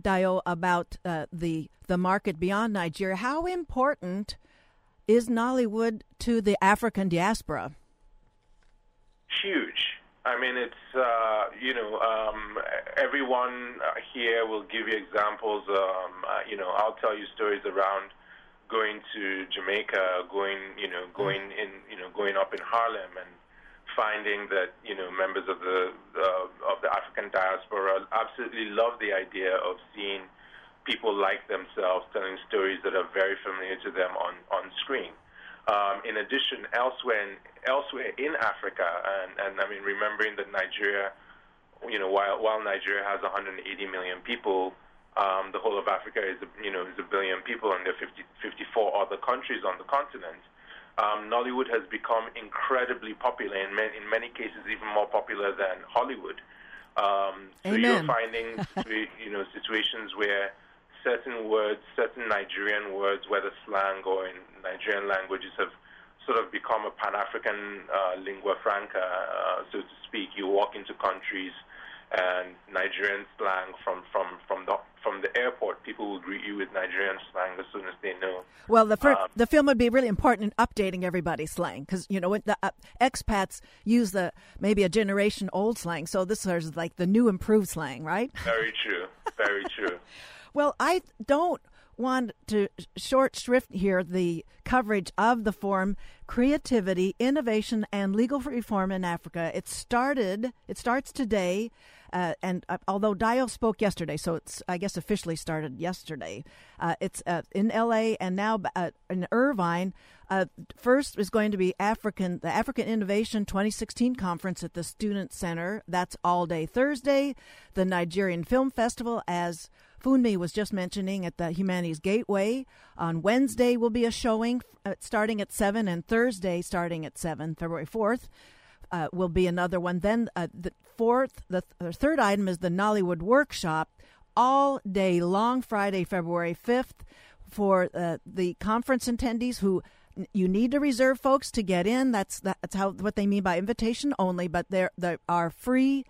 [0.00, 4.36] Dio, about uh, the the market beyond Nigeria, how important
[5.06, 7.72] is Nollywood to the African diaspora?
[9.42, 9.98] Huge.
[10.24, 12.58] I mean, it's uh, you know um,
[12.96, 13.76] everyone
[14.12, 15.64] here will give you examples.
[15.68, 18.10] Um, uh, you know, I'll tell you stories around
[18.68, 23.30] going to Jamaica, going you know going in you know going up in Harlem and
[23.98, 29.10] finding that you know members of the uh, of the African diaspora absolutely love the
[29.10, 30.22] idea of seeing
[30.86, 35.10] people like themselves telling stories that are very familiar to them on on screen.
[35.66, 41.10] Um, in addition, elsewhere in, elsewhere in Africa, and, and I mean remembering that Nigeria,
[41.90, 43.58] you know, while while Nigeria has 180
[43.90, 44.78] million people.
[45.18, 47.98] Um, the whole of Africa is, you know, is a billion people, and there are
[47.98, 50.38] 50, 54 other countries on the continent
[50.98, 55.78] um, Nollywood has become incredibly popular, in many, in many cases even more popular than
[55.86, 56.40] Hollywood.
[56.96, 57.80] Um, so Amen.
[57.80, 58.46] you're finding
[59.22, 60.50] you know situations where
[61.04, 65.70] certain words, certain Nigerian words, whether slang or in Nigerian languages, have
[66.26, 70.30] sort of become a Pan-African uh, lingua franca, uh, so to speak.
[70.36, 71.52] You walk into countries
[72.12, 76.68] and Nigerian slang from, from, from the from the airport, people will greet you with
[76.72, 78.42] Nigerian slang as soon as they know.
[78.66, 82.06] Well, the fir- um, the film would be really important in updating everybody's slang because
[82.10, 86.76] you know the uh, expats use the maybe a generation old slang, so this is
[86.76, 88.30] like the new improved slang, right?
[88.44, 89.06] Very true.
[89.36, 89.98] Very true.
[90.52, 91.60] well, I don't
[91.96, 95.96] want to short shrift here the coverage of the forum
[96.28, 101.68] creativity innovation and legal reform in africa it started it starts today
[102.12, 106.44] uh, and uh, although Dio spoke yesterday, so it's I guess officially started yesterday.
[106.78, 108.16] Uh, it's uh, in L.A.
[108.16, 109.94] and now uh, in Irvine.
[110.30, 110.44] Uh,
[110.76, 115.82] first is going to be African the African Innovation 2016 conference at the Student Center.
[115.88, 117.34] That's all day Thursday.
[117.74, 119.70] The Nigerian Film Festival, as
[120.02, 122.66] Funmi was just mentioning, at the Humanities Gateway
[122.96, 124.62] on Wednesday will be a showing
[125.00, 128.28] starting at seven, and Thursday starting at seven, February 4th
[128.90, 130.00] uh, will be another one.
[130.00, 133.90] Then uh, the fourth, the, th- the third item is the Nollywood Workshop,
[134.36, 137.04] all day long, Friday, February 5th,
[137.48, 139.82] for uh, the conference attendees who
[140.32, 142.12] you need to reserve folks to get in.
[142.12, 144.48] That's that's how what they mean by invitation only.
[144.48, 146.04] But there there are free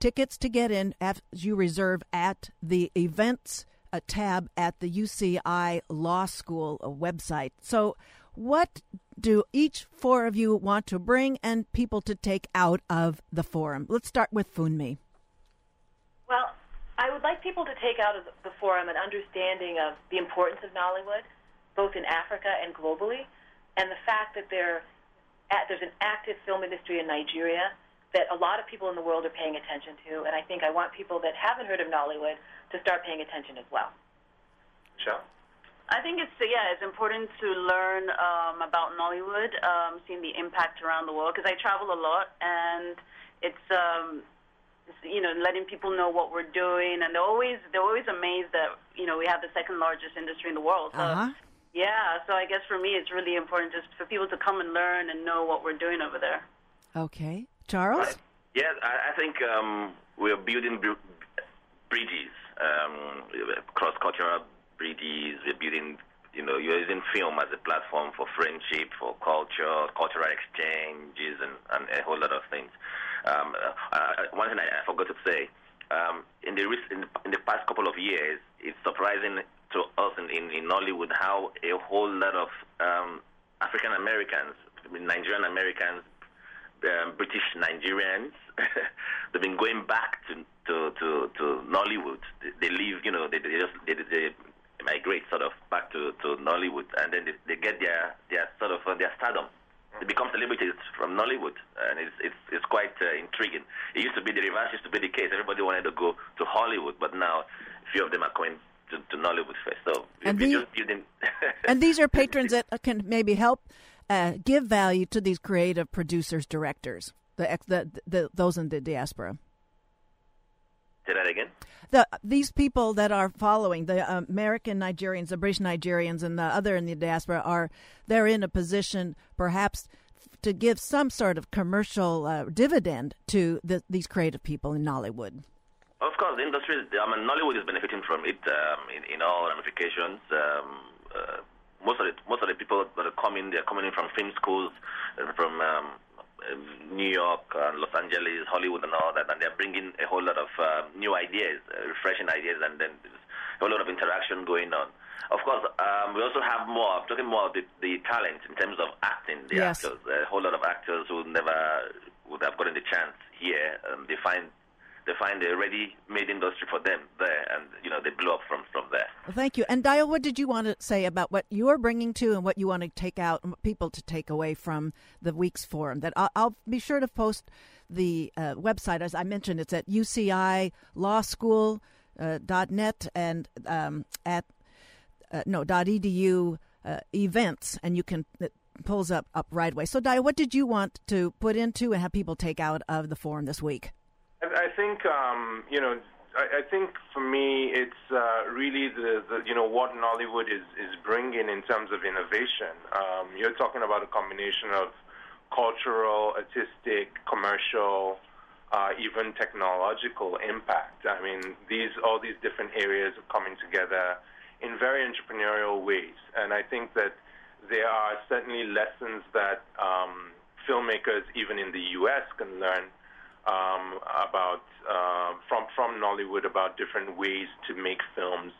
[0.00, 5.80] tickets to get in as you reserve at the events a tab at the UCI
[5.88, 7.52] Law School uh, website.
[7.60, 7.96] So,
[8.34, 8.82] what
[9.20, 13.42] do each four of you want to bring and people to take out of the
[13.42, 13.86] forum?
[13.88, 14.98] Let's start with Funmi.
[16.28, 16.54] Well,
[16.98, 20.60] I would like people to take out of the forum an understanding of the importance
[20.64, 21.22] of Nollywood,
[21.76, 23.26] both in Africa and globally,
[23.76, 24.82] and the fact that there,
[25.68, 27.72] there's an active film industry in Nigeria
[28.14, 30.62] that a lot of people in the world are paying attention to, and I think
[30.62, 32.40] I want people that haven't heard of Nollywood
[32.72, 33.92] to start paying attention as well.
[34.96, 35.22] Michelle?
[35.90, 40.82] I think it's yeah, it's important to learn um, about Nollywood, um, seeing the impact
[40.82, 42.96] around the world because I travel a lot and
[43.40, 44.22] it's, um,
[44.86, 48.52] it's you know letting people know what we're doing and they're always they're always amazed
[48.52, 50.92] that you know we have the second largest industry in the world.
[50.94, 51.32] So, Uh-huh.
[51.74, 54.72] Yeah, so I guess for me it's really important just for people to come and
[54.72, 56.42] learn and know what we're doing over there.
[56.96, 57.46] Okay.
[57.68, 58.16] Charles?
[58.54, 60.98] Yes, I, I think um, we're building br-
[61.90, 63.22] bridges, um,
[63.74, 64.40] cross-cultural
[64.78, 65.42] bridges.
[65.44, 65.98] We're building,
[66.32, 71.52] you know, you're using film as a platform for friendship, for culture, cultural exchanges, and,
[71.74, 72.70] and a whole lot of things.
[73.26, 73.54] Um,
[73.92, 75.50] uh, one thing I, I forgot to say,
[75.90, 79.40] um, in, the, rec- in, the, in the past couple of years, it's surprising
[79.72, 82.48] to us in, in, in Nollywood how a whole lot of
[82.80, 83.20] um,
[83.60, 84.54] African Americans,
[84.90, 86.02] Nigerian Americans,
[86.84, 88.32] um, British Nigerians.
[89.32, 92.20] They've been going back to to to, to Nollywood.
[92.40, 94.30] They, they leave, you know, they, they just they, they
[94.88, 98.72] migrate sort of back to, to Nollywood, and then they, they get their their sort
[98.72, 99.46] of uh, their stardom.
[100.00, 101.56] They become celebrities from Nollywood,
[101.90, 103.64] and it's it's it's quite uh, intriguing.
[103.94, 105.28] It used to be the reverse used to be the case.
[105.32, 108.56] Everybody wanted to go to Hollywood, but now a few of them are coming
[108.90, 109.80] to, to Nollywood first.
[109.86, 111.02] So And we're the- just building.
[111.66, 113.60] and these are patrons that can maybe help
[114.08, 118.80] uh, give value to these creative producers, directors, the, ex- the, the those in the
[118.80, 119.36] diaspora.
[121.08, 121.46] Say that again.
[121.90, 126.76] The these people that are following the American Nigerians, the British Nigerians, and the other
[126.76, 127.70] in the diaspora are
[128.06, 129.88] they're in a position perhaps
[130.42, 135.42] to give some sort of commercial uh, dividend to the, these creative people in Nollywood.
[136.00, 139.22] Of course, the industry, is- I mean, Nollywood is benefiting from it um, in, in
[139.22, 140.20] all ramifications.
[140.30, 140.68] Um,
[141.16, 141.36] uh,
[141.84, 144.30] most of the most of the people that are coming, they're coming in from film
[144.36, 144.72] schools,
[145.16, 145.86] uh, from um,
[146.92, 150.38] New York, uh, Los Angeles, Hollywood, and all that, and they're bringing a whole lot
[150.38, 154.44] of uh, new ideas, uh, refreshing ideas, and then there's a whole lot of interaction
[154.44, 154.88] going on.
[155.30, 158.54] Of course, um, we also have more, I'm talking more of the, the talent in
[158.56, 159.84] terms of acting, the Yes.
[159.84, 159.98] actors.
[160.08, 161.52] A whole lot of actors who never
[162.30, 163.76] would have gotten the chance here.
[163.92, 164.48] Um, they find
[165.08, 168.62] they find a ready-made industry for them there, and you know they blow up from
[168.70, 169.08] from there.
[169.32, 169.64] Thank you.
[169.68, 172.58] And Dio, what did you want to say about what you're bringing to and what
[172.58, 174.92] you want to take out, and people to take away from
[175.22, 176.00] the week's forum?
[176.00, 177.50] That I'll, I'll be sure to post
[177.88, 179.60] the uh, website as I mentioned.
[179.60, 181.82] It's at UCI Law School
[182.18, 184.44] uh, net and um, at
[185.32, 188.52] uh, no edu uh, events, and you can it
[188.84, 189.86] pulls up up right away.
[189.86, 193.08] So, Dia, what did you want to put into and have people take out of
[193.08, 193.92] the forum this week?
[194.42, 195.98] I, think um, you know.
[196.36, 200.62] I, I think for me, it's uh, really the, the you know what Nollywood is
[200.78, 202.76] is bringing in terms of innovation.
[202.92, 204.88] Um, you're talking about a combination of
[205.54, 208.18] cultural, artistic, commercial,
[208.72, 211.06] uh, even technological impact.
[211.06, 214.16] I mean, these all these different areas are coming together
[214.60, 217.14] in very entrepreneurial ways, and I think that
[217.70, 220.32] there are certainly lessons that um,
[220.68, 222.84] filmmakers, even in the U.S., can learn
[223.48, 228.52] um, about uh, from from Nollywood about different ways to make films,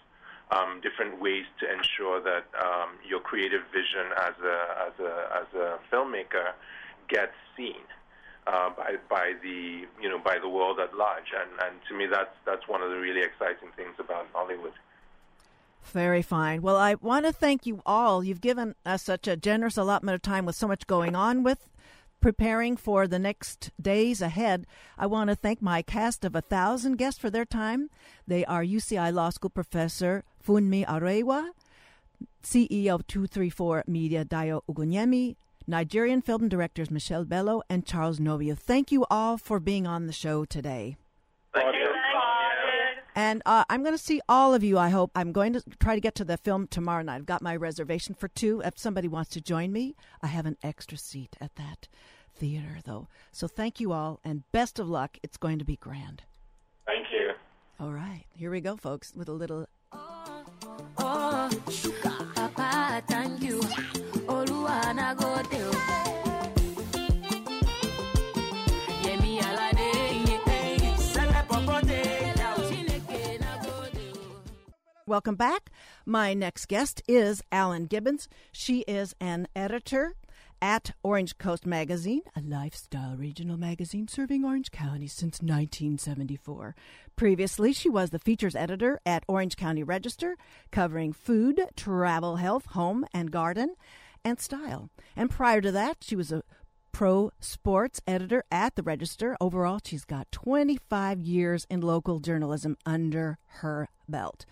[0.51, 4.57] um, different ways to ensure that um, your creative vision as a
[4.89, 6.53] as a as a filmmaker
[7.09, 7.85] gets seen
[8.47, 11.33] uh, by by the you know by the world at large.
[11.39, 14.73] And and to me, that's that's one of the really exciting things about Nollywood.
[15.85, 16.61] Very fine.
[16.61, 18.23] Well, I want to thank you all.
[18.23, 21.71] You've given us such a generous allotment of time with so much going on with
[22.21, 24.67] preparing for the next days ahead.
[24.97, 27.91] I want to thank my cast of a thousand guests for their time.
[28.27, 31.51] They are UCI Law School professor Funmi Arewa,
[32.43, 38.57] CEO of 234 Media Dio Ogunyemi, Nigerian film directors Michelle Bello and Charles Novia.
[38.57, 40.97] Thank you all for being on the show today.
[41.53, 41.88] Thank you.
[43.19, 45.11] And uh, I'm going to see all of you, I hope.
[45.17, 47.17] I'm going to try to get to the film tomorrow night.
[47.17, 48.63] I've got my reservation for two.
[48.65, 51.89] If somebody wants to join me, I have an extra seat at that
[52.37, 53.09] theater, though.
[53.33, 55.19] So thank you all, and best of luck.
[55.21, 56.23] It's going to be grand.
[56.87, 57.33] Thank you.
[57.81, 59.67] All right, here we go, folks, with a little.
[59.91, 61.51] Oh,
[62.37, 63.68] Papa, thank you.
[75.09, 75.71] Welcome back.
[76.05, 78.29] My next guest is Alan Gibbons.
[78.53, 80.17] She is an editor
[80.61, 86.75] at Orange Coast Magazine, a lifestyle regional magazine serving Orange County since 1974.
[87.17, 90.37] Previously, she was the features editor at Orange County Register,
[90.71, 93.77] covering food, travel, health, home and garden,
[94.23, 94.91] and style.
[95.17, 96.43] And prior to that, she was a
[96.93, 99.39] pro sports editor at the Register.
[99.41, 104.45] Overall, she's got 25 years in local journalism under her belt.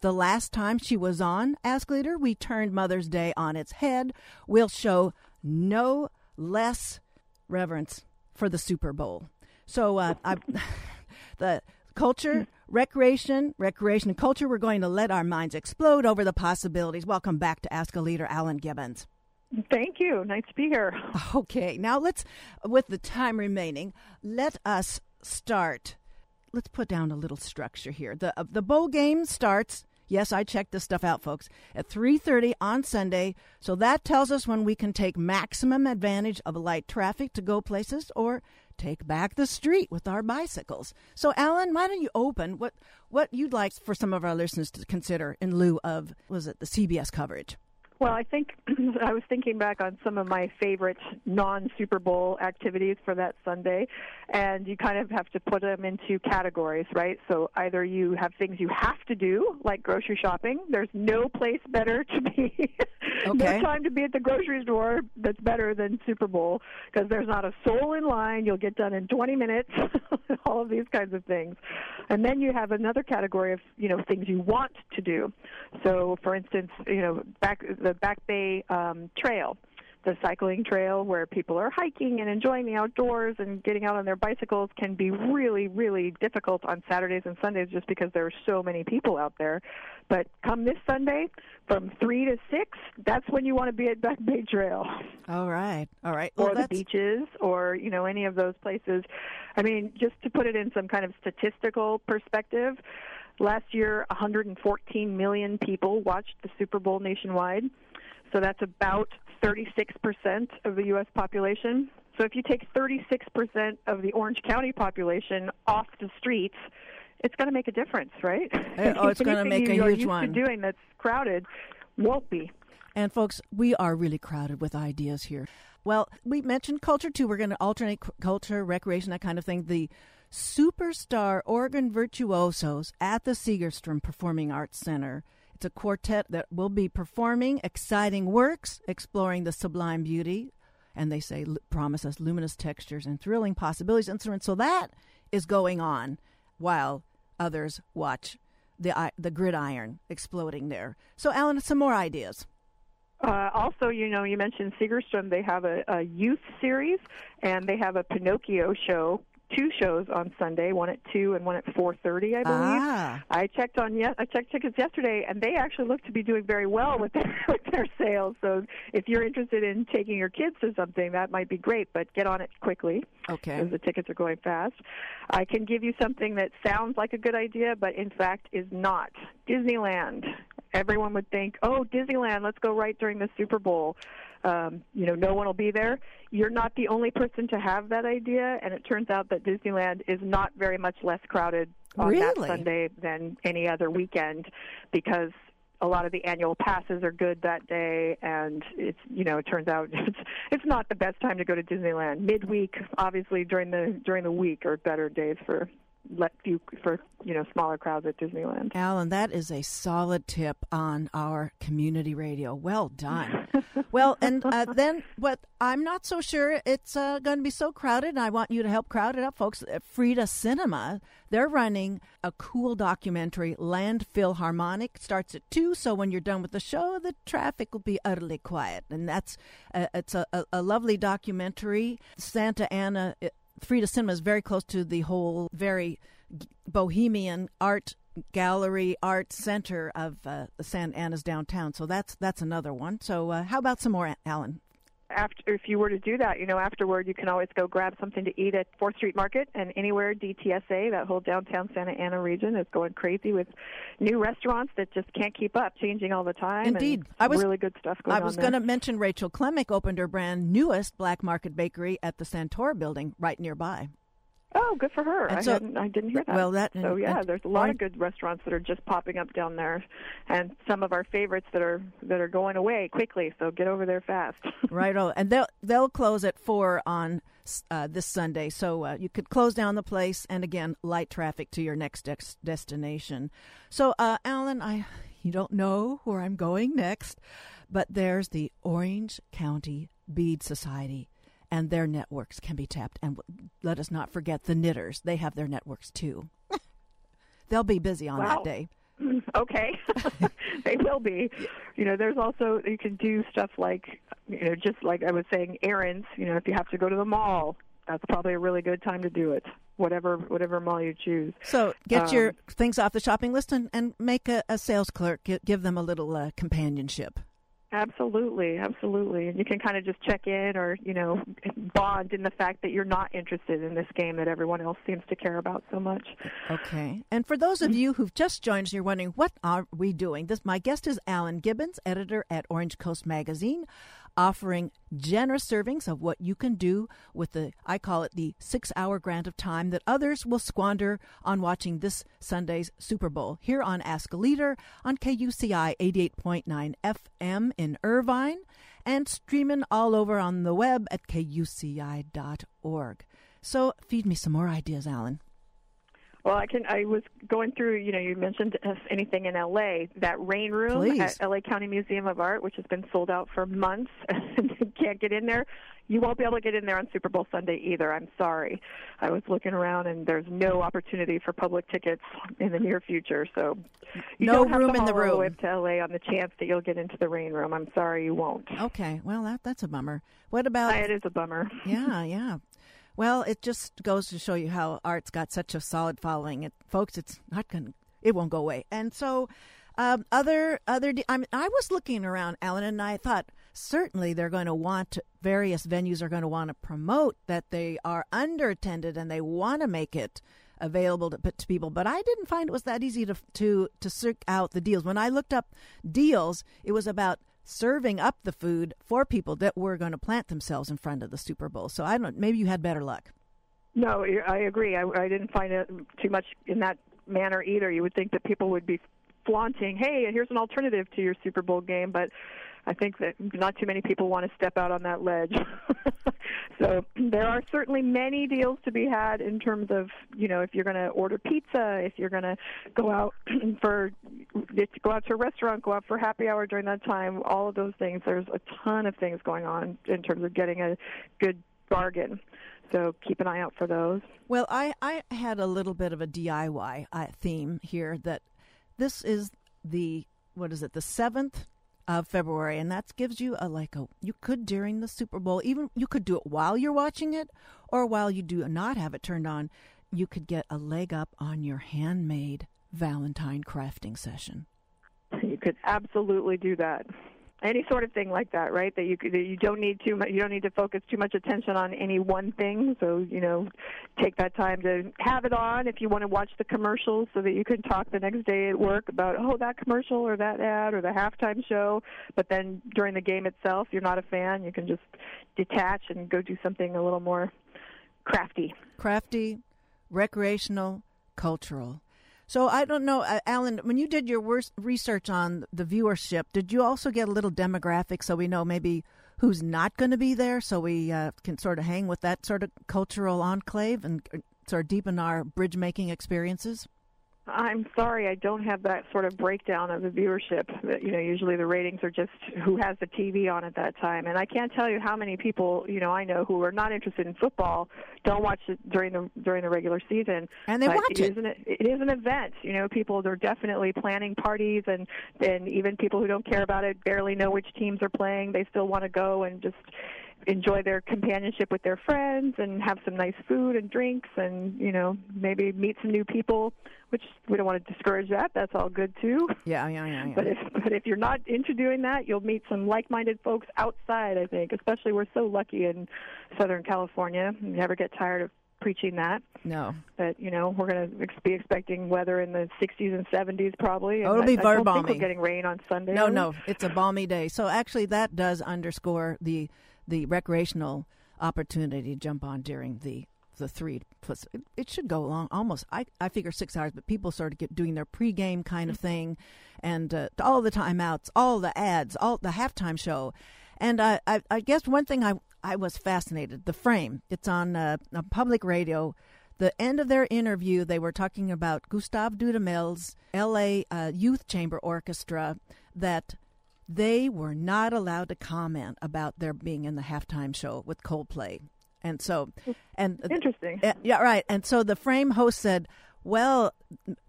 [0.00, 4.12] The last time she was on Ask Leader, we turned Mother's Day on its head.
[4.46, 7.00] We'll show no less
[7.48, 9.28] reverence for the Super Bowl.
[9.66, 10.36] So, uh, I,
[11.38, 11.62] the
[11.96, 17.04] culture, recreation, recreation, and culture, we're going to let our minds explode over the possibilities.
[17.04, 19.08] Welcome back to Ask a Leader, Alan Gibbons.
[19.68, 20.24] Thank you.
[20.24, 20.94] Nice to be here.
[21.34, 22.24] Okay, now let's,
[22.64, 23.92] with the time remaining,
[24.22, 25.96] let us start.
[26.52, 28.14] Let's put down a little structure here.
[28.14, 31.48] The uh, the bowl game starts Yes, I checked this stuff out, folks.
[31.74, 36.56] At 3:30 on Sunday, so that tells us when we can take maximum advantage of
[36.56, 38.42] light traffic to go places or
[38.78, 40.94] take back the street with our bicycles.
[41.14, 42.74] So, Alan, why don't you open what
[43.10, 46.58] what you'd like for some of our listeners to consider in lieu of was it
[46.58, 47.56] the CBS coverage?
[48.00, 48.54] Well, I think
[49.02, 53.34] I was thinking back on some of my favorite non Super Bowl activities for that
[53.44, 53.88] Sunday,
[54.28, 57.18] and you kind of have to put them into categories, right?
[57.28, 60.60] So either you have things you have to do, like grocery shopping.
[60.70, 62.54] There's no place better to be.
[63.26, 63.36] Okay.
[63.38, 66.62] no time to be at the grocery store that's better than Super Bowl
[66.92, 68.44] because there's not a soul in line.
[68.44, 69.70] You'll get done in 20 minutes.
[70.46, 71.56] all of these kinds of things.
[72.10, 75.32] And then you have another category of, you know, things you want to do.
[75.84, 79.56] So, for instance, you know, back the Back Bay um, Trail
[80.04, 84.04] the cycling trail where people are hiking and enjoying the outdoors and getting out on
[84.04, 88.32] their bicycles can be really, really difficult on Saturdays and Sundays just because there are
[88.46, 89.60] so many people out there.
[90.08, 91.26] But come this Sunday,
[91.66, 94.86] from three to six, that's when you want to be at Back Bay Trail.
[95.28, 96.32] All right, all right.
[96.36, 99.04] or Well, the that's beaches, or you know any of those places.
[99.56, 102.76] I mean, just to put it in some kind of statistical perspective,
[103.38, 107.64] last year 114 million people watched the Super Bowl nationwide.
[108.32, 109.08] So that's about
[109.42, 111.06] 36% of the U.S.
[111.14, 111.90] population.
[112.16, 116.56] So if you take 36% of the Orange County population off the streets,
[117.20, 118.50] it's going to make a difference, right?
[118.98, 120.32] oh, it's gonna make a you are huge used one.
[120.32, 121.46] To doing that's crowded
[121.96, 122.50] won't be.
[122.94, 125.46] And folks, we are really crowded with ideas here.
[125.84, 127.28] Well, we mentioned culture too.
[127.28, 129.64] We're going to alternate culture, recreation, that kind of thing.
[129.64, 129.88] The
[130.30, 135.24] superstar organ virtuosos at the Segerstrom Performing Arts Center.
[135.58, 140.52] It's a quartet that will be performing exciting works, exploring the sublime beauty,
[140.94, 144.08] and they say promise us luminous textures and thrilling possibilities.
[144.08, 144.46] Instruments.
[144.46, 144.92] So that
[145.32, 146.20] is going on
[146.58, 147.02] while
[147.40, 148.38] others watch
[148.78, 150.96] the the gridiron exploding there.
[151.16, 152.46] So, Alan, some more ideas.
[153.20, 155.28] Uh, also, you know, you mentioned Segerstrom.
[155.28, 157.00] They have a, a youth series,
[157.42, 159.22] and they have a Pinocchio show.
[159.56, 162.82] Two shows on Sunday, one at two and one at four thirty, I believe.
[162.82, 163.22] Ah.
[163.30, 166.44] I checked on yes, I checked tickets yesterday, and they actually look to be doing
[166.44, 168.36] very well with their with their sales.
[168.42, 171.88] So, if you're interested in taking your kids to something, that might be great.
[171.94, 173.56] But get on it quickly Okay.
[173.56, 174.74] because the tickets are going fast.
[175.30, 178.66] I can give you something that sounds like a good idea, but in fact is
[178.70, 179.10] not.
[179.48, 180.26] Disneyland.
[180.74, 183.96] Everyone would think, oh, Disneyland, let's go right during the Super Bowl.
[184.44, 185.98] Um, you know, no one will be there.
[186.30, 190.02] You're not the only person to have that idea, and it turns out that Disneyland
[190.06, 194.46] is not very much less crowded on that Sunday than any other weekend
[194.92, 195.30] because
[195.80, 199.44] a lot of the annual passes are good that day and it's you know it
[199.44, 200.18] turns out it's
[200.50, 204.32] it's not the best time to go to Disneyland midweek obviously during the during the
[204.32, 205.68] week are better days for
[206.16, 210.56] let few for you know smaller crowds at Disneyland Alan, that is a solid tip
[210.72, 212.54] on our community radio.
[212.54, 213.48] Well done.
[213.92, 217.72] well, and uh, then what I'm not so sure it's uh, going to be so
[217.72, 219.64] crowded, and I want you to help crowd it up, folks.
[219.70, 221.00] At Frida Cinema,
[221.30, 224.98] they're running a cool documentary, Landfill Harmonic.
[224.98, 228.38] Starts at 2, so when you're done with the show, the traffic will be utterly
[228.38, 228.84] quiet.
[228.90, 229.36] And that's
[229.74, 231.98] uh, it's a, a, a lovely documentary.
[232.16, 233.16] Santa Ana.
[233.64, 235.98] Frida Cinema is very close to the whole very
[236.66, 237.96] bohemian art
[238.32, 241.72] gallery art center of uh, Santa Ana's downtown.
[241.72, 243.00] So that's that's another one.
[243.00, 244.60] So uh, how about some more, Alan?
[245.10, 247.94] After if you were to do that you know afterward you can always go grab
[247.98, 252.20] something to eat at Fourth Street Market and anywhere DTSA that whole downtown Santa Ana
[252.20, 253.46] region is going crazy with
[254.00, 257.04] new restaurants that just can't keep up changing all the time and Indeed.
[257.18, 260.08] I was- really good stuff going I was going to mention Rachel Klemek opened her
[260.08, 263.88] brand newest black market bakery at the Santora building right nearby.
[264.54, 265.26] Oh, good for her.
[265.26, 266.34] And I so- hadn't, I didn't hear that.
[266.34, 268.84] Well, that so and- yeah, and there's a lot of good restaurants that are just
[268.86, 269.84] popping up down there,
[270.28, 273.32] and some of our favorites that are that are going away quickly.
[273.38, 274.36] So get over there fast.
[274.70, 274.96] Right.
[274.96, 277.22] Oh, and they'll they'll close at four on
[277.70, 281.50] uh, this Sunday, so uh, you could close down the place and again light traffic
[281.52, 283.30] to your next dex- destination.
[283.70, 284.84] So, uh, Alan, I
[285.22, 287.20] you don't know where I'm going next,
[287.70, 291.08] but there's the Orange County Bead Society.
[291.50, 292.98] And their networks can be tapped.
[293.02, 293.18] And
[293.62, 295.00] let us not forget the knitters.
[295.00, 296.28] They have their networks too.
[297.48, 298.68] They'll be busy on that day.
[299.34, 299.78] okay,
[300.64, 301.30] they will be.
[301.76, 305.24] You know, there's also you can do stuff like you know, just like I was
[305.32, 306.06] saying, errands.
[306.16, 308.82] You know, if you have to go to the mall, that's probably a really good
[308.82, 309.46] time to do it.
[309.76, 311.32] Whatever whatever mall you choose.
[311.44, 314.90] So get Um, your things off the shopping list and, and make a, a sales
[314.90, 315.22] clerk.
[315.24, 317.20] Give, give them a little uh, companionship.
[317.70, 319.28] Absolutely, absolutely.
[319.28, 321.20] And you can kind of just check in or, you know,
[321.74, 325.02] bond in the fact that you're not interested in this game that everyone else seems
[325.10, 326.06] to care about so much.
[326.50, 327.02] Okay.
[327.10, 327.78] And for those of mm-hmm.
[327.78, 330.26] you who've just joined us, you're wondering, what are we doing?
[330.26, 333.66] This My guest is Alan Gibbons, editor at Orange Coast Magazine,
[334.18, 338.72] offering generous servings of what you can do with the, I call it the six
[338.74, 343.62] hour grant of time that others will squander on watching this Sunday's Super Bowl here
[343.62, 348.38] on Ask a Leader on KUCI 88.9 FM in Irvine
[348.84, 353.04] and streaming all over on the web at kuci.org.
[353.40, 355.20] So feed me some more ideas, Alan.
[356.28, 356.64] Well, I can.
[356.66, 357.76] I was going through.
[357.76, 359.88] You know, you mentioned uh, anything in L.A.
[359.96, 361.00] That rain room Please.
[361.00, 361.40] at L.A.
[361.40, 365.26] County Museum of Art, which has been sold out for months, and can't get in
[365.26, 365.46] there.
[365.90, 367.94] You won't be able to get in there on Super Bowl Sunday either.
[367.94, 368.60] I'm sorry.
[369.00, 372.02] I was looking around, and there's no opportunity for public tickets
[372.38, 373.26] in the near future.
[373.34, 373.56] So,
[374.18, 375.18] you No don't have room to in the all room.
[375.20, 375.80] way up to L.A.
[375.80, 377.54] on the chance that you'll get into the rain room.
[377.54, 378.44] I'm sorry, you won't.
[378.60, 380.02] Okay, well that that's a bummer.
[380.28, 381.50] What about it is a bummer.
[381.64, 382.36] yeah, yeah.
[382.98, 386.42] Well, it just goes to show you how art's got such a solid following.
[386.42, 387.66] It, folks, it's not going.
[387.66, 388.64] to It won't go away.
[388.72, 389.28] And so,
[389.76, 390.92] um, other other.
[391.08, 394.98] I mean, I was looking around, Alan, and I thought certainly they're going to want
[395.22, 399.62] various venues are going to want to promote that they are underattended and they want
[399.62, 400.20] to make it
[400.60, 401.70] available to, to people.
[401.70, 404.82] But I didn't find it was that easy to to to search out the deals.
[404.82, 405.54] When I looked up
[405.88, 410.28] deals, it was about serving up the food for people that were going to plant
[410.28, 411.68] themselves in front of the Super Bowl.
[411.68, 412.18] So I don't.
[412.18, 413.10] Maybe you had better luck.
[413.74, 414.76] No, I agree.
[414.76, 415.70] I, I didn't find it
[416.02, 417.70] too much in that manner either.
[417.70, 418.80] You would think that people would be
[419.24, 422.10] flaunting, "Hey, here's an alternative to your Super Bowl game," but
[422.68, 425.34] I think that not too many people want to step out on that ledge.
[426.58, 430.54] so there are certainly many deals to be had in terms of, you know, if
[430.54, 432.36] you're going to order pizza, if you're going to
[432.74, 433.14] go out
[433.62, 433.90] for
[434.82, 437.54] go out to a restaurant, go out for happy hour during that time, all of
[437.54, 438.02] those things.
[438.04, 440.76] There's a ton of things going on in terms of getting a
[441.20, 442.20] good bargain.
[442.70, 444.02] So keep an eye out for those.
[444.28, 448.20] Well, I, I had a little bit of a DIY uh, theme here that
[448.76, 449.30] this is
[449.64, 450.04] the,
[450.34, 451.46] what is it, the 7th
[451.88, 455.40] of February, and that gives you a like a, you could during the Super Bowl,
[455.42, 457.30] even you could do it while you're watching it
[457.68, 459.50] or while you do not have it turned on,
[459.90, 464.44] you could get a leg up on your handmade Valentine crafting session.
[465.22, 466.86] You could absolutely do that.
[467.40, 468.74] Any sort of thing like that, right?
[468.74, 470.08] That you that you don't need too much.
[470.10, 472.76] You don't need to focus too much attention on any one thing.
[472.80, 473.48] So you know,
[474.02, 477.22] take that time to have it on if you want to watch the commercials, so
[477.22, 480.40] that you can talk the next day at work about oh that commercial or that
[480.40, 481.80] ad or the halftime show.
[482.16, 484.42] But then during the game itself, you're not a fan.
[484.42, 484.82] You can just
[485.36, 487.32] detach and go do something a little more
[488.04, 488.52] crafty.
[488.78, 489.38] Crafty,
[489.90, 490.82] recreational,
[491.14, 491.80] cultural.
[492.28, 493.58] So I don't know, uh, Alan.
[493.64, 494.20] When you did your
[494.58, 498.84] research on the viewership, did you also get a little demographic so we know maybe
[499.20, 502.26] who's not going to be there, so we uh, can sort of hang with that
[502.26, 506.68] sort of cultural enclave and uh, sort of deepen our bridge making experiences?
[507.28, 510.44] I'm sorry, I don't have that sort of breakdown of the viewership.
[510.82, 512.10] You know, usually the ratings are just
[512.44, 515.16] who has the TV on at that time, and I can't tell you how many
[515.16, 517.68] people you know I know who are not interested in football
[518.04, 520.28] don't watch it during the during the regular season.
[520.46, 521.12] And they But watch it it.
[521.12, 522.34] is an it is an event.
[522.42, 524.86] You know, people are definitely planning parties, and
[525.20, 528.32] and even people who don't care about it barely know which teams are playing.
[528.32, 529.56] They still want to go and just
[530.26, 534.72] enjoy their companionship with their friends and have some nice food and drinks and you
[534.72, 536.52] know maybe meet some new people
[536.90, 540.06] which we don't want to discourage that that's all good too Yeah, yeah, yeah.
[540.06, 540.12] yeah.
[540.14, 544.18] but if but if you're not into doing that you'll meet some like-minded folks outside
[544.18, 545.88] i think especially we're so lucky in
[546.38, 549.72] southern california we never get tired of preaching that no.
[549.96, 553.56] but you know we're going to ex- be expecting weather in the 60s and 70s
[553.58, 554.92] probably and Oh, it'll be I, very balmy.
[554.94, 557.28] we're getting rain on sunday No, no, it's a balmy day.
[557.28, 559.48] So actually, that does underscore the
[559.88, 560.86] the recreational
[561.20, 563.06] opportunity to jump on during the
[563.38, 566.88] the three plus it, it should go along almost I, I figure six hours but
[566.88, 569.16] people started get doing their pregame kind of thing
[569.60, 573.12] and uh, all the timeouts all the ads all the halftime show.
[573.60, 577.02] And I, I, I guess one thing I, I was fascinated the frame.
[577.10, 578.94] It's on uh, a public radio.
[579.38, 584.58] The end of their interview they were talking about Gustavo Dudamel's LA uh, Youth Chamber
[584.58, 585.36] Orchestra
[585.74, 586.14] that
[586.68, 591.40] they were not allowed to comment about their being in the halftime show with Coldplay
[591.82, 592.32] and so,
[592.74, 593.60] and Interesting.
[593.62, 594.24] uh, yeah, right.
[594.28, 595.68] And so the frame host said,
[596.04, 596.52] "Well,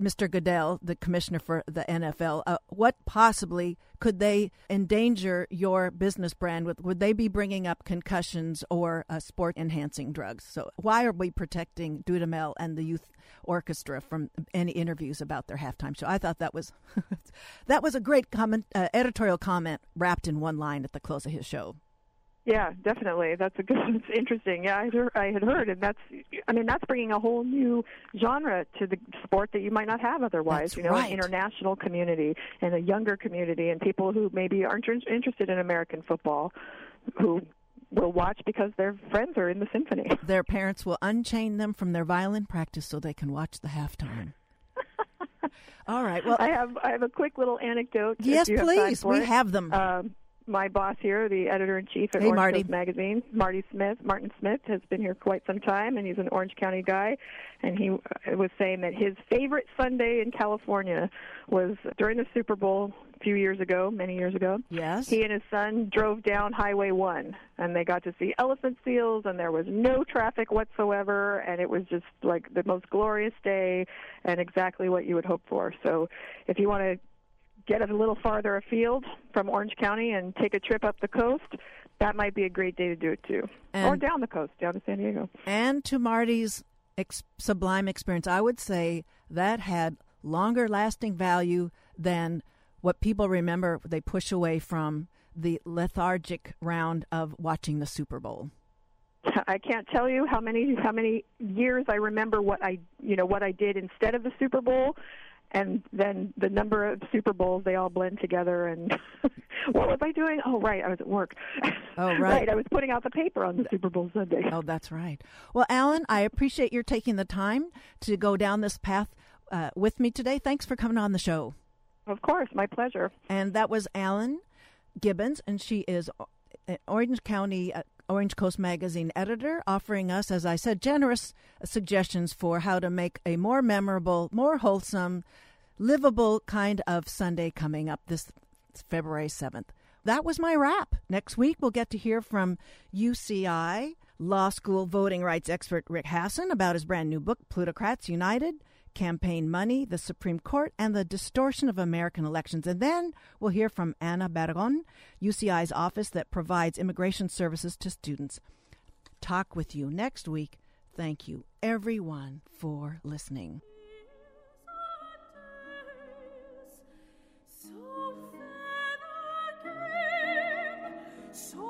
[0.01, 0.29] Mr.
[0.29, 6.65] Goodell, the commissioner for the NFL, uh, what possibly could they endanger your business brand
[6.65, 6.79] with?
[6.81, 10.45] Would they be bringing up concussions or uh, sport enhancing drugs?
[10.49, 13.07] So why are we protecting Dudamel and the youth
[13.43, 16.07] orchestra from any interviews about their halftime show?
[16.07, 16.71] I thought that was
[17.67, 21.25] that was a great comment, uh, editorial comment wrapped in one line at the close
[21.25, 21.75] of his show.
[22.49, 23.35] Yeah, definitely.
[23.35, 23.77] That's a good.
[23.89, 24.63] It's interesting.
[24.63, 25.99] Yeah, I, heard, I had heard, and that's.
[26.47, 27.83] I mean, that's bringing a whole new
[28.19, 30.71] genre to the sport that you might not have otherwise.
[30.71, 31.07] That's you know, right.
[31.07, 36.01] an international community and a younger community, and people who maybe aren't interested in American
[36.01, 36.51] football,
[37.19, 37.41] who
[37.91, 40.09] will watch because their friends are in the symphony.
[40.23, 44.33] Their parents will unchain them from their violin practice so they can watch the halftime.
[45.87, 46.23] All right.
[46.25, 48.17] Well, I have I have a quick little anecdote.
[48.19, 49.03] yes, have please.
[49.03, 49.73] We have them.
[49.73, 50.15] Um,
[50.49, 52.61] my boss here, the editor in chief at Hey, Orange Marty.
[52.63, 56.27] Coast Magazine, Marty Smith, Martin Smith, has been here quite some time, and he's an
[56.31, 57.17] Orange County guy.
[57.61, 61.09] And he uh, was saying that his favorite Sunday in California
[61.49, 64.59] was during the Super Bowl a few years ago, many years ago.
[64.69, 65.09] yes.
[65.09, 69.25] He and his son drove down Highway 1, and they got to see elephant seals,
[69.25, 73.85] and there was no traffic whatsoever, and it was just like the most glorious day
[74.23, 75.73] and exactly what you would hope for.
[75.83, 76.09] So
[76.47, 76.99] if you want to
[77.69, 81.43] get a little farther afield from Orange County and take a trip up the coast,
[81.99, 83.47] that might be a great day to do it too.
[83.75, 85.29] or down the coast, down to San Diego.
[85.45, 86.63] and to Marty's
[86.97, 92.41] ex- sublime experience, I would say that had longer lasting value than
[92.81, 98.49] what people remember they push away from the lethargic round of watching the Super Bowl.
[99.47, 103.25] I can't tell you how many how many years I remember what I you know
[103.25, 104.95] what I did instead of the Super Bowl,
[105.51, 108.67] and then the number of Super Bowls they all blend together.
[108.67, 108.91] And
[109.71, 110.39] what was I doing?
[110.45, 111.35] Oh, right, I was at work.
[111.97, 112.47] Oh, right.
[112.47, 114.43] I was putting out the paper on the Super Bowl Sunday.
[114.51, 115.21] Oh, that's right.
[115.53, 117.67] Well, Alan, I appreciate your taking the time
[118.01, 119.15] to go down this path
[119.51, 120.39] uh, with me today.
[120.39, 121.55] Thanks for coming on the show.
[122.07, 123.11] Of course, my pleasure.
[123.27, 124.39] And that was Alan
[124.99, 130.45] Gibbons, and she is uh, Orange County, uh, Orange Coast Magazine editor, offering us, as
[130.45, 131.33] I said, generous
[131.63, 135.23] suggestions for how to make a more memorable, more wholesome,
[135.77, 138.31] livable kind of Sunday coming up this
[138.89, 139.67] February 7th.
[140.05, 140.95] That was my wrap.
[141.07, 142.57] Next week, we'll get to hear from
[142.93, 148.55] UCI law school voting rights expert Rick Hasen about his brand new book, Plutocrats United
[148.99, 152.67] Campaign Money, the Supreme Court, and the Distortion of American Elections.
[152.67, 154.83] And then we'll hear from Anna Barron,
[155.21, 158.41] UCI's office that provides immigration services to students.
[159.21, 160.59] Talk with you next week.
[160.97, 163.61] Thank you, everyone, for listening.
[171.31, 171.68] So